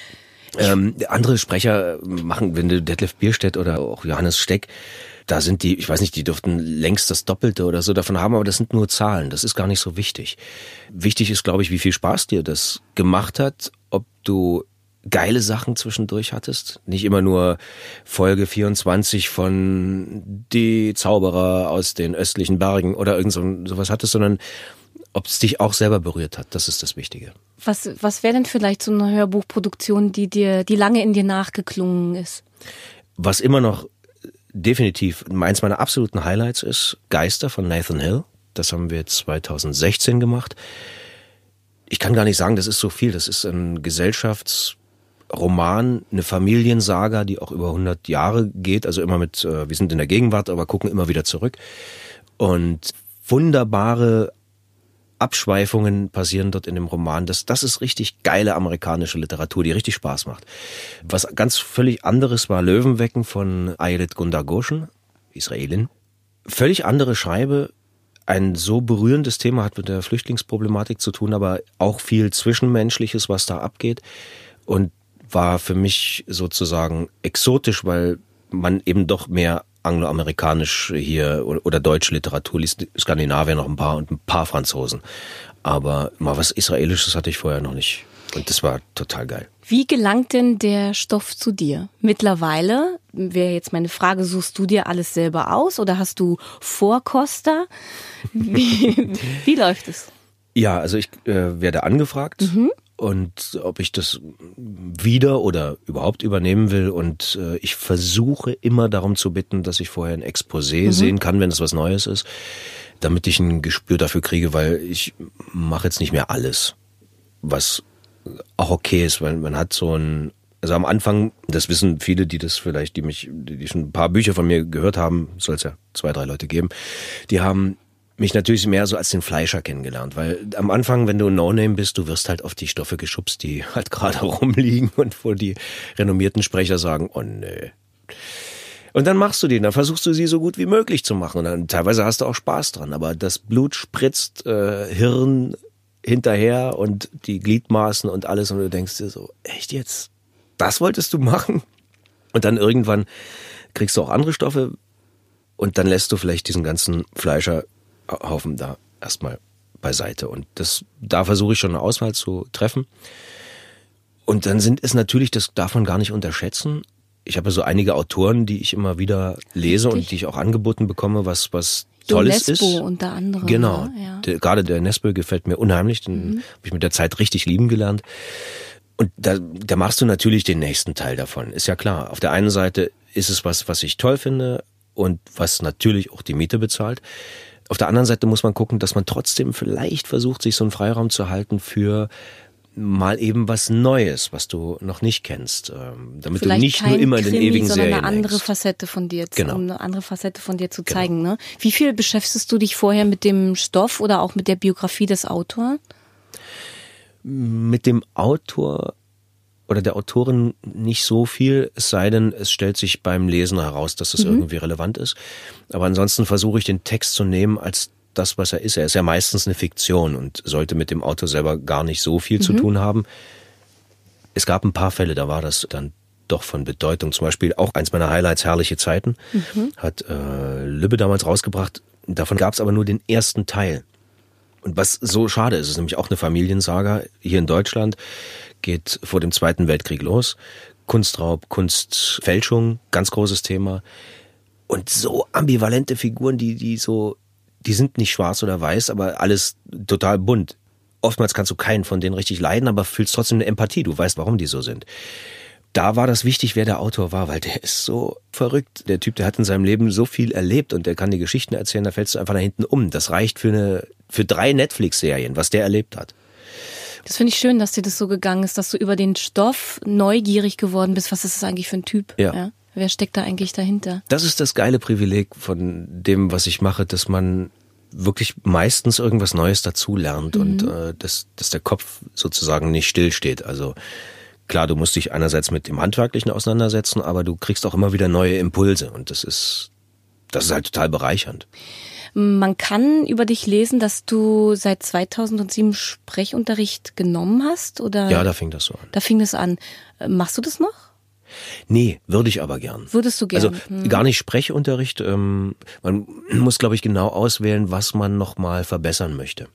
Ähm, 0.59 0.95
andere 1.09 1.39
Sprecher 1.39 1.99
machen, 2.03 2.57
wenn 2.57 2.69
du 2.69 2.83
Detlef 2.83 3.15
Bierstedt 3.15 3.57
oder 3.57 3.81
auch 3.81 4.05
Johannes 4.05 4.39
Steck, 4.39 4.69
da 5.27 5.41
sind 5.41 5.63
die, 5.63 5.79
ich 5.79 5.89
weiß 5.89 6.01
nicht, 6.01 6.17
die 6.17 6.25
dürften 6.25 6.59
längst 6.59 7.11
das 7.11 7.25
Doppelte 7.25 7.65
oder 7.65 7.83
so 7.83 7.93
davon 7.93 8.19
haben, 8.19 8.35
aber 8.35 8.45
das 8.45 8.59
sind 8.59 8.73
nur 8.73 8.89
Zahlen. 8.89 9.31
Das 9.31 9.45
ist 9.45 9.55
gar 9.55 9.67
nicht 9.67 9.81
so 9.81 9.97
wichtig. 9.97 10.37
Wichtig 10.93 11.31
ist, 11.31 11.45
glaube 11.45 11.63
ich, 11.63 11.71
wie 11.71 11.79
viel 11.79 11.93
Spaß 11.93 12.27
dir 12.27 12.43
das 12.43 12.83
gemacht 12.95 13.39
hat, 13.39 13.73
ob 13.91 14.05
du 14.23 14.65
geile 15.09 15.41
Sachen 15.41 15.77
zwischendurch 15.77 16.33
hattest. 16.33 16.81
Nicht 16.87 17.05
immer 17.05 17.23
nur 17.23 17.59
Folge 18.05 18.47
24 18.47 19.29
von 19.29 20.23
Die 20.53 20.95
Zauberer 20.95 21.71
aus 21.71 21.95
den 21.95 22.15
östlichen 22.15 22.59
Bergen 22.59 22.95
oder 22.95 23.17
irgend 23.17 23.33
so, 23.33 23.43
sowas 23.67 23.91
hattest, 23.91 24.13
sondern 24.13 24.39
ob 25.13 25.27
es 25.27 25.39
dich 25.39 25.61
auch 25.61 25.73
selber 25.73 26.01
berührt 26.01 26.39
hat. 26.39 26.49
Das 26.51 26.69
ist 26.69 26.83
das 26.83 26.97
Wichtige. 26.97 27.33
Was, 27.65 27.89
was 28.01 28.23
wäre 28.23 28.35
denn 28.35 28.47
vielleicht 28.47 28.83
so 28.83 28.93
eine 28.93 29.11
Hörbuchproduktion, 29.11 30.13
die 30.13 30.29
dir, 30.29 30.65
die 30.65 30.77
lange 30.77 31.03
in 31.03 31.13
dir 31.13 31.25
nachgeklungen 31.25 32.17
ist? 32.17 32.43
Was 33.17 33.41
immer 33.41 33.61
noch 33.61 33.89
definitiv 34.53 35.25
meins 35.31 35.63
meiner 35.63 35.81
absoluten 35.81 36.25
Highlights 36.25 36.63
ist 36.63 36.99
Geister 37.11 37.51
von 37.51 37.69
Nathan 37.69 38.01
Hill. 38.01 38.25
Das 38.55 38.73
haben 38.73 38.91
wir 38.91 39.05
2016 39.05 40.21
gemacht. 40.21 40.57
Ich 41.87 41.99
kann 41.99 42.15
gar 42.15 42.25
nicht 42.25 42.37
sagen, 42.37 42.55
das 42.57 42.67
ist 42.67 42.81
so 42.81 42.89
viel. 42.89 43.13
Das 43.13 43.29
ist 43.29 43.45
ein 43.45 43.83
Gesellschaftsroman, 43.83 46.07
eine 46.11 46.23
Familiensaga, 46.23 47.25
die 47.25 47.41
auch 47.41 47.51
über 47.51 47.67
100 47.69 48.09
Jahre 48.09 48.51
geht. 48.55 48.87
Also 48.87 49.03
immer 49.03 49.19
mit, 49.19 49.45
äh, 49.45 49.69
wir 49.69 49.77
sind 49.77 49.93
in 49.93 49.99
der 49.99 50.07
Gegenwart, 50.07 50.49
aber 50.49 50.65
gucken 50.67 50.91
immer 50.91 51.09
wieder 51.09 51.25
zurück. 51.25 51.59
Und 52.37 52.91
wunderbare 53.27 54.33
Abschweifungen 55.25 56.11
passieren 56.11 56.51
dort 56.51 56.67
in 56.67 56.75
dem 56.75 56.87
Roman. 56.87 57.25
Das, 57.25 57.47
das 57.47 57.63
ist 57.63 57.81
richtig 57.81 58.23
geile 58.23 58.55
amerikanische 58.55 59.19
Literatur, 59.19 59.65
die 59.65 59.73
richtig 59.73 59.95
Spaß 59.95 60.27
macht. 60.27 60.45
Was 61.03 61.27
ganz 61.35 61.57
völlig 61.57 62.05
anderes 62.05 62.51
war 62.51 62.61
Löwenwecken 62.61 63.25
von 63.25 63.75
Ayelet 63.79 64.15
Gundagoshen, 64.15 64.89
Israelin. 65.33 65.89
Völlig 66.47 66.85
andere 66.85 67.17
Schreibe, 67.17 67.71
ein 68.27 68.55
so 68.55 68.83
berührendes 68.83 69.39
Thema 69.39 69.65
hat 69.65 69.79
mit 69.79 69.89
der 69.89 70.03
Flüchtlingsproblematik 70.03 71.01
zu 71.01 71.11
tun, 71.11 71.33
aber 71.33 71.61
auch 71.79 72.01
viel 72.01 72.31
Zwischenmenschliches, 72.31 73.31
was 73.31 73.47
da 73.47 73.59
abgeht. 73.59 74.03
Und 74.67 74.93
war 75.31 75.59
für 75.59 75.75
mich 75.75 76.25
sozusagen 76.27 77.09
exotisch, 77.23 77.85
weil 77.85 78.19
man 78.51 78.83
eben 78.85 79.07
doch 79.07 79.27
mehr 79.27 79.65
angloamerikanisch 79.85 80.93
hier 80.95 81.45
oder 81.47 81.81
deutsche 81.81 82.15
Literatur 82.15 82.61
liest, 82.61 82.87
Skandinavier 82.99 83.55
noch 83.55 83.69
ein 83.69 83.77
paar 83.77 83.97
und 83.97 84.11
ein 84.11 84.19
paar 84.27 84.47
Franzosen. 84.47 85.03
Aber 85.63 86.13
mal 86.19 86.37
was 86.37 86.51
Israelisches 86.51 87.15
hatte 87.15 87.31
ich 87.31 87.39
vorher 87.39 87.61
noch 87.61 87.75
nicht. 87.75 88.05
Und 88.35 88.51
das 88.51 88.63
war 88.63 88.81
total 88.95 89.27
geil. 89.27 89.49
Wie 89.67 89.87
gelangt 89.87 90.33
denn 90.33 90.59
der 90.59 90.93
Stoff 90.93 91.37
zu 91.37 91.53
dir? 91.53 91.89
Mittlerweile 92.01 92.99
wäre 93.13 93.53
jetzt 93.53 93.73
meine 93.73 93.89
Frage, 93.89 94.25
suchst 94.25 94.59
du 94.59 94.67
dir 94.67 94.87
alles 94.89 95.15
selber 95.15 95.53
aus 95.53 95.79
oder 95.79 95.99
hast 95.99 96.21
du 96.21 96.37
Vorkoster? 96.61 97.67
Wie, 98.33 99.13
wie 99.45 99.55
läuft 99.55 99.89
es? 99.89 100.09
Ja, 100.55 100.79
also 100.79 100.99
ich 100.99 101.09
äh, 101.25 101.61
werde 101.61 101.85
angefragt. 101.85 102.43
Mhm 102.43 102.71
und 102.97 103.59
ob 103.63 103.81
ich 103.81 103.93
das 103.93 104.21
wieder 104.57 105.41
oder 105.41 105.77
überhaupt 105.87 106.23
übernehmen 106.23 106.71
will. 106.71 106.89
Und 106.91 107.39
äh, 107.41 107.57
ich 107.59 107.77
versuche 107.77 108.53
immer 108.53 108.89
darum 108.89 109.17
zu 109.17 109.33
bitten, 109.33 109.63
dass 109.63 109.81
ich 109.81 109.89
vorher 109.89 110.15
ein 110.15 110.23
Exposé 110.23 110.87
mhm. 110.87 110.93
sehen 110.93 111.19
kann, 111.19 111.41
wenn 111.41 111.51
es 111.51 111.61
was 111.61 111.73
Neues 111.73 112.07
ist, 112.07 112.25
damit 113.01 113.27
ich 113.27 113.41
ein 113.41 113.63
Gespür 113.63 113.99
dafür 113.99 114.21
kriege, 114.21 114.53
weil 114.53 114.77
ich 114.77 115.15
mache 115.53 115.89
jetzt 115.89 116.01
nicht 116.01 116.13
mehr 116.13 116.31
alles, 116.31 116.77
was 117.43 117.83
auch 118.57 118.71
okay 118.71 119.05
ist, 119.05 119.21
weil 119.21 119.37
man 119.37 119.57
hat 119.57 119.73
so 119.73 119.97
ein 119.97 120.33
also 120.63 120.73
am 120.73 120.87
Anfang, 120.87 121.33
das 121.47 121.69
wissen 121.69 122.01
viele, 122.01 122.27
die 122.27 122.39
das 122.39 122.57
vielleicht, 122.57 122.97
die 122.97 123.03
mich, 123.03 123.29
die 123.31 123.69
schon 123.69 123.83
ein 123.83 123.93
paar 123.93 124.09
Bücher 124.09 124.33
von 124.33 124.47
mir 124.47 124.65
gehört 124.65 124.97
haben, 124.97 125.29
soll 125.37 125.57
es 125.57 125.63
ja 125.63 125.77
zwei, 125.93 126.11
drei 126.15 126.25
Leute 126.25 126.47
geben, 126.47 126.71
die 127.29 127.43
haben 127.43 127.77
mich 128.17 128.35
natürlich 128.35 128.67
mehr 128.67 128.87
so 128.87 128.97
als 128.97 129.11
den 129.11 129.23
Fleischer 129.23 129.63
kennengelernt, 129.63 130.17
weil 130.17 130.47
am 130.57 130.71
Anfang, 130.71 131.07
wenn 131.07 131.19
du 131.19 131.29
ein 131.29 131.35
No-Name 131.35 131.75
bist, 131.75 131.99
du 131.99 132.07
wirst 132.07 132.29
halt 132.29 132.45
auf 132.45 132.55
die 132.55 132.69
Stoffe 132.69 132.97
geschubst, 132.97 133.43
die 133.43 133.65
halt 133.75 133.91
gerade 133.91 134.21
rumliegen 134.21 134.91
und 134.97 135.25
wo 135.25 135.35
die 135.35 135.55
renommierten 135.99 136.43
Sprecher 136.43 136.79
sagen, 136.79 137.11
oh 137.13 137.23
nö. 137.23 137.69
Und 138.93 139.09
dann 139.09 139.17
machst 139.17 139.43
du 139.43 139.49
die, 139.49 139.59
dann 139.59 139.73
versuchst 139.73 140.07
du 140.07 140.13
sie 140.13 140.29
so 140.29 140.39
gut 140.39 140.57
wie 140.57 140.67
möglich 140.67 141.05
zu 141.05 141.17
machen 141.17 141.39
und 141.39 141.45
dann 141.45 141.67
teilweise 141.67 142.05
hast 142.05 142.21
du 142.21 142.27
auch 142.27 142.35
Spaß 142.35 142.73
dran, 142.73 142.93
aber 142.93 143.17
das 143.17 143.41
Blut 143.41 143.75
spritzt, 143.75 144.47
äh, 144.47 144.87
Hirn 144.95 145.57
hinterher 146.05 146.79
und 146.79 147.09
die 147.27 147.41
Gliedmaßen 147.41 148.09
und 148.09 148.27
alles 148.27 148.53
und 148.53 148.59
du 148.59 148.71
denkst 148.71 148.99
dir 148.99 149.11
so, 149.11 149.33
echt 149.43 149.73
jetzt? 149.73 150.11
Das 150.59 150.81
wolltest 150.81 151.13
du 151.13 151.19
machen? 151.19 151.63
Und 152.33 152.45
dann 152.45 152.57
irgendwann 152.57 153.07
kriegst 153.75 153.97
du 153.97 154.03
auch 154.03 154.11
andere 154.11 154.33
Stoffe 154.33 154.73
und 155.57 155.79
dann 155.79 155.87
lässt 155.87 156.13
du 156.13 156.17
vielleicht 156.17 156.47
diesen 156.47 156.63
ganzen 156.63 157.05
Fleischer 157.15 157.65
Haufen 158.09 158.57
da 158.57 158.77
erstmal 159.01 159.39
beiseite. 159.81 160.29
Und 160.29 160.47
das, 160.55 160.85
da 161.01 161.25
versuche 161.25 161.53
ich 161.53 161.59
schon 161.59 161.71
eine 161.71 161.81
Auswahl 161.81 162.13
zu 162.13 162.47
treffen. 162.53 162.87
Und 164.25 164.47
dann 164.47 164.61
sind 164.61 164.83
es 164.83 164.95
natürlich, 164.95 165.31
das 165.31 165.51
darf 165.55 165.75
man 165.75 165.85
gar 165.85 165.99
nicht 165.99 166.13
unterschätzen. 166.13 166.83
Ich 167.25 167.37
habe 167.37 167.51
so 167.51 167.63
einige 167.63 167.95
Autoren, 167.95 168.47
die 168.47 168.61
ich 168.61 168.73
immer 168.73 168.99
wieder 168.99 169.39
lese 169.53 169.89
Richtig? 169.89 170.03
und 170.03 170.11
die 170.11 170.15
ich 170.17 170.27
auch 170.27 170.37
angeboten 170.37 170.87
bekomme, 170.87 171.27
was, 171.27 171.53
was 171.53 171.87
Tolles 172.07 172.49
Nesbo 172.49 172.67
ist. 172.67 172.81
unter 172.81 173.13
anderem. 173.13 173.47
Genau. 173.47 173.87
Ne? 173.87 174.03
Ja. 174.03 174.21
Der, 174.21 174.39
gerade 174.39 174.65
der 174.65 174.81
Nesbo 174.81 175.13
gefällt 175.13 175.47
mir 175.47 175.57
unheimlich. 175.57 176.03
Den 176.03 176.15
mhm. 176.15 176.37
habe 176.37 176.65
ich 176.65 176.73
mit 176.73 176.83
der 176.83 176.91
Zeit 176.91 177.19
richtig 177.19 177.47
lieben 177.47 177.69
gelernt. 177.69 178.03
Und 178.97 179.11
da, 179.17 179.39
da 179.39 179.77
machst 179.77 180.01
du 180.01 180.07
natürlich 180.07 180.45
den 180.45 180.59
nächsten 180.59 180.95
Teil 180.95 181.17
davon. 181.17 181.53
Ist 181.53 181.67
ja 181.67 181.77
klar. 181.77 182.11
Auf 182.11 182.21
der 182.21 182.31
einen 182.31 182.51
Seite 182.51 182.93
ist 183.13 183.29
es 183.29 183.45
was, 183.45 183.69
was 183.69 183.83
ich 183.83 183.97
toll 183.97 184.19
finde 184.19 184.65
und 184.95 185.21
was 185.35 185.63
natürlich 185.63 186.13
auch 186.13 186.23
die 186.23 186.35
Miete 186.35 186.59
bezahlt. 186.59 187.03
Auf 187.69 187.79
der 187.79 187.89
anderen 187.89 188.07
Seite 188.07 188.27
muss 188.27 188.43
man 188.43 188.55
gucken, 188.55 188.79
dass 188.79 188.95
man 188.95 189.07
trotzdem 189.07 189.55
vielleicht 189.55 190.07
versucht, 190.07 190.43
sich 190.43 190.55
so 190.55 190.65
einen 190.65 190.71
Freiraum 190.71 191.11
zu 191.11 191.31
halten 191.31 191.61
für 191.61 192.09
mal 192.77 193.21
eben 193.21 193.47
was 193.47 193.71
Neues, 193.71 194.33
was 194.33 194.49
du 194.49 194.79
noch 194.81 195.01
nicht 195.01 195.23
kennst, 195.23 195.71
ähm, 195.71 196.19
damit 196.21 196.41
Vielleicht 196.41 196.59
du 196.59 196.65
nicht 196.65 196.87
nur 196.87 196.99
immer 196.99 197.19
in 197.19 197.25
den 197.25 197.35
Krimi, 197.35 197.47
ewigen 197.47 197.67
sondern 197.67 197.87
Serien 197.87 198.05
eine 198.05 198.07
andere 198.07 198.33
denkst. 198.33 198.45
Facette 198.45 198.87
von 198.87 199.09
dir, 199.09 199.27
genau. 199.35 199.55
um 199.55 199.63
eine 199.63 199.81
andere 199.81 200.03
Facette 200.03 200.41
von 200.41 200.57
dir 200.57 200.71
zu 200.71 200.83
genau. 200.83 201.01
zeigen. 201.01 201.23
Ne? 201.23 201.39
Wie 201.61 201.71
viel 201.71 201.93
beschäftigst 201.93 202.51
du 202.51 202.59
dich 202.59 202.75
vorher 202.75 203.05
mit 203.05 203.25
dem 203.25 203.55
Stoff 203.55 204.01
oder 204.01 204.23
auch 204.23 204.35
mit 204.35 204.49
der 204.49 204.57
Biografie 204.57 205.07
des 205.07 205.25
Autors? 205.25 205.79
Mit 207.23 207.87
dem 207.87 208.03
Autor 208.15 208.95
oder 209.67 209.81
der 209.81 209.97
Autorin 209.97 210.55
nicht 210.63 211.05
so 211.05 211.25
viel, 211.25 211.71
es 211.75 211.91
sei 211.91 212.11
denn, 212.11 212.33
es 212.33 212.51
stellt 212.51 212.77
sich 212.77 213.03
beim 213.03 213.29
Lesen 213.29 213.59
heraus, 213.59 213.97
dass 213.97 214.15
es 214.15 214.25
mhm. 214.25 214.33
irgendwie 214.33 214.57
relevant 214.59 214.99
ist. 214.99 215.17
Aber 215.73 215.87
ansonsten 215.87 216.27
versuche 216.27 216.59
ich 216.59 216.65
den 216.65 216.85
Text 216.85 217.15
zu 217.15 217.25
nehmen 217.25 217.59
als 217.59 217.91
das, 218.13 218.37
was 218.39 218.53
er 218.53 218.61
ist. 218.61 218.77
Er 218.77 218.85
ist 218.85 218.95
ja 218.95 219.03
meistens 219.03 219.47
eine 219.47 219.55
Fiktion 219.55 220.17
und 220.17 220.43
sollte 220.45 220.75
mit 220.75 220.91
dem 220.91 221.03
Autor 221.03 221.29
selber 221.29 221.59
gar 221.59 221.83
nicht 221.83 222.03
so 222.03 222.19
viel 222.19 222.39
mhm. 222.39 222.43
zu 222.43 222.53
tun 222.53 222.79
haben. 222.79 223.05
Es 224.35 224.47
gab 224.47 224.65
ein 224.65 224.73
paar 224.73 224.91
Fälle, 224.91 225.15
da 225.15 225.29
war 225.29 225.43
das 225.43 225.67
dann 225.71 225.93
doch 226.29 226.43
von 226.43 226.65
Bedeutung. 226.65 227.13
Zum 227.13 227.27
Beispiel 227.27 227.55
auch 227.55 227.73
eins 227.75 227.93
meiner 227.93 228.11
Highlights, 228.11 228.45
Herrliche 228.45 228.77
Zeiten, 228.77 229.17
mhm. 229.33 229.73
hat 229.77 230.05
äh, 230.09 230.65
Lübbe 230.65 230.97
damals 230.97 231.27
rausgebracht. 231.27 231.83
Davon 232.07 232.37
gab 232.37 232.55
es 232.55 232.61
aber 232.61 232.73
nur 232.73 232.85
den 232.85 233.01
ersten 233.09 233.47
Teil. 233.47 233.85
Und 234.63 234.77
was 234.77 234.95
so 234.95 235.29
schade 235.29 235.57
ist, 235.57 235.69
ist 235.69 235.77
nämlich 235.77 235.97
auch 235.97 236.09
eine 236.09 236.17
Familiensaga 236.17 237.03
hier 237.21 237.39
in 237.39 237.47
Deutschland, 237.47 237.97
geht 238.65 238.99
vor 239.05 239.21
dem 239.21 239.31
Zweiten 239.31 239.69
Weltkrieg 239.69 240.03
los. 240.03 240.37
Kunstraub, 240.87 241.49
Kunstfälschung, 241.49 242.81
ganz 242.91 243.13
großes 243.13 243.43
Thema. 243.43 243.83
Und 244.67 244.89
so 244.89 245.27
ambivalente 245.31 245.95
Figuren, 245.95 246.37
die, 246.37 246.57
die 246.57 246.77
so, 246.77 247.17
die 247.61 247.75
sind 247.75 247.97
nicht 247.99 248.11
schwarz 248.11 248.43
oder 248.43 248.61
weiß, 248.61 248.91
aber 248.91 249.21
alles 249.21 249.57
total 249.87 250.19
bunt. 250.19 250.57
Oftmals 251.01 251.35
kannst 251.35 251.51
du 251.51 251.55
keinen 251.55 251.85
von 251.85 252.01
denen 252.01 252.15
richtig 252.15 252.41
leiden, 252.41 252.69
aber 252.69 252.85
fühlst 252.85 253.15
trotzdem 253.15 253.37
eine 253.37 253.47
Empathie. 253.47 253.83
Du 253.85 253.97
weißt, 253.97 254.19
warum 254.19 254.39
die 254.39 254.47
so 254.47 254.63
sind 254.63 254.85
da 255.75 255.97
war 255.97 256.07
das 256.07 256.25
wichtig, 256.25 256.55
wer 256.55 256.65
der 256.65 256.79
Autor 256.79 257.11
war, 257.13 257.29
weil 257.29 257.41
der 257.41 257.63
ist 257.63 257.85
so 257.85 258.17
verrückt. 258.33 258.89
Der 258.89 259.01
Typ, 259.01 259.17
der 259.17 259.27
hat 259.27 259.39
in 259.39 259.45
seinem 259.45 259.65
Leben 259.65 259.91
so 259.91 260.07
viel 260.07 260.31
erlebt 260.31 260.73
und 260.73 260.87
der 260.87 260.95
kann 260.95 261.11
die 261.11 261.19
Geschichten 261.19 261.55
erzählen, 261.55 261.85
da 261.85 261.91
fällst 261.91 262.15
du 262.15 262.21
einfach 262.21 262.33
nach 262.33 262.41
hinten 262.41 262.65
um. 262.65 262.91
Das 262.91 263.11
reicht 263.11 263.41
für 263.41 263.49
eine, 263.49 263.87
für 264.09 264.25
drei 264.25 264.53
Netflix-Serien, 264.53 265.35
was 265.35 265.51
der 265.51 265.63
erlebt 265.63 265.97
hat. 265.97 266.15
Das 267.05 267.17
finde 267.17 267.33
ich 267.33 267.39
schön, 267.39 267.59
dass 267.59 267.73
dir 267.73 267.83
das 267.83 267.99
so 267.99 268.09
gegangen 268.09 268.45
ist, 268.45 268.59
dass 268.59 268.71
du 268.71 268.77
über 268.77 268.97
den 268.97 269.17
Stoff 269.17 269.81
neugierig 269.85 270.57
geworden 270.57 270.95
bist. 270.95 271.13
Was 271.13 271.25
ist 271.25 271.37
das 271.37 271.45
eigentlich 271.45 271.69
für 271.69 271.77
ein 271.77 271.85
Typ? 271.85 272.15
Ja. 272.19 272.35
ja? 272.35 272.53
Wer 272.75 272.89
steckt 272.89 273.17
da 273.17 273.23
eigentlich 273.23 273.53
dahinter? 273.53 274.03
Das 274.09 274.25
ist 274.25 274.41
das 274.41 274.55
geile 274.55 274.79
Privileg 274.79 275.29
von 275.37 275.87
dem, 275.89 276.33
was 276.33 276.47
ich 276.47 276.61
mache, 276.61 276.87
dass 276.87 277.09
man 277.09 277.51
wirklich 277.93 278.35
meistens 278.43 278.99
irgendwas 278.99 279.35
Neues 279.35 279.63
dazulernt 279.63 280.35
mhm. 280.35 280.41
und 280.41 280.63
äh, 280.69 280.95
dass, 280.99 281.29
dass 281.37 281.51
der 281.51 281.61
Kopf 281.61 282.01
sozusagen 282.15 282.73
nicht 282.73 282.89
stillsteht. 282.89 283.45
Also 283.45 283.75
Klar, 284.47 284.67
du 284.67 284.77
musst 284.77 284.97
dich 284.97 285.13
einerseits 285.13 285.51
mit 285.51 285.69
dem 285.69 285.81
Handwerklichen 285.81 286.31
auseinandersetzen, 286.31 287.01
aber 287.01 287.25
du 287.25 287.37
kriegst 287.37 287.65
auch 287.65 287.75
immer 287.75 287.93
wieder 287.93 288.09
neue 288.09 288.37
Impulse 288.37 288.91
und 288.91 289.11
das 289.11 289.25
ist, 289.25 289.71
das 290.31 290.47
ist 290.47 290.51
halt 290.51 290.67
total 290.67 290.89
bereichernd. 290.89 291.47
Man 292.15 292.57
kann 292.57 293.07
über 293.07 293.27
dich 293.27 293.47
lesen, 293.47 293.81
dass 293.81 294.05
du 294.05 294.55
seit 294.55 294.85
2007 294.85 295.73
Sprechunterricht 295.75 296.97
genommen 296.97 297.43
hast, 297.43 297.81
oder? 297.81 298.09
Ja, 298.09 298.23
da 298.23 298.33
fing 298.33 298.51
das 298.51 298.67
so 298.67 298.75
an. 298.75 298.89
Da 298.93 299.01
fing 299.01 299.19
das 299.19 299.35
an. 299.35 299.59
Machst 300.07 300.39
du 300.39 300.41
das 300.41 300.61
noch? 300.61 300.73
Nee, 301.67 302.01
würde 302.07 302.29
ich 302.29 302.43
aber 302.43 302.61
gern. 302.61 302.87
Würdest 302.93 303.21
du 303.21 303.27
gern? 303.27 303.43
Also 303.43 303.53
hm. 303.69 303.89
gar 303.89 304.05
nicht 304.05 304.17
Sprechunterricht. 304.17 305.01
Ähm, 305.01 305.57
man 305.83 306.07
muss, 306.33 306.59
glaube 306.59 306.77
ich, 306.77 306.83
genau 306.83 307.09
auswählen, 307.09 307.71
was 307.73 307.95
man 307.95 308.17
nochmal 308.17 308.63
verbessern 308.63 309.17
möchte. 309.17 309.49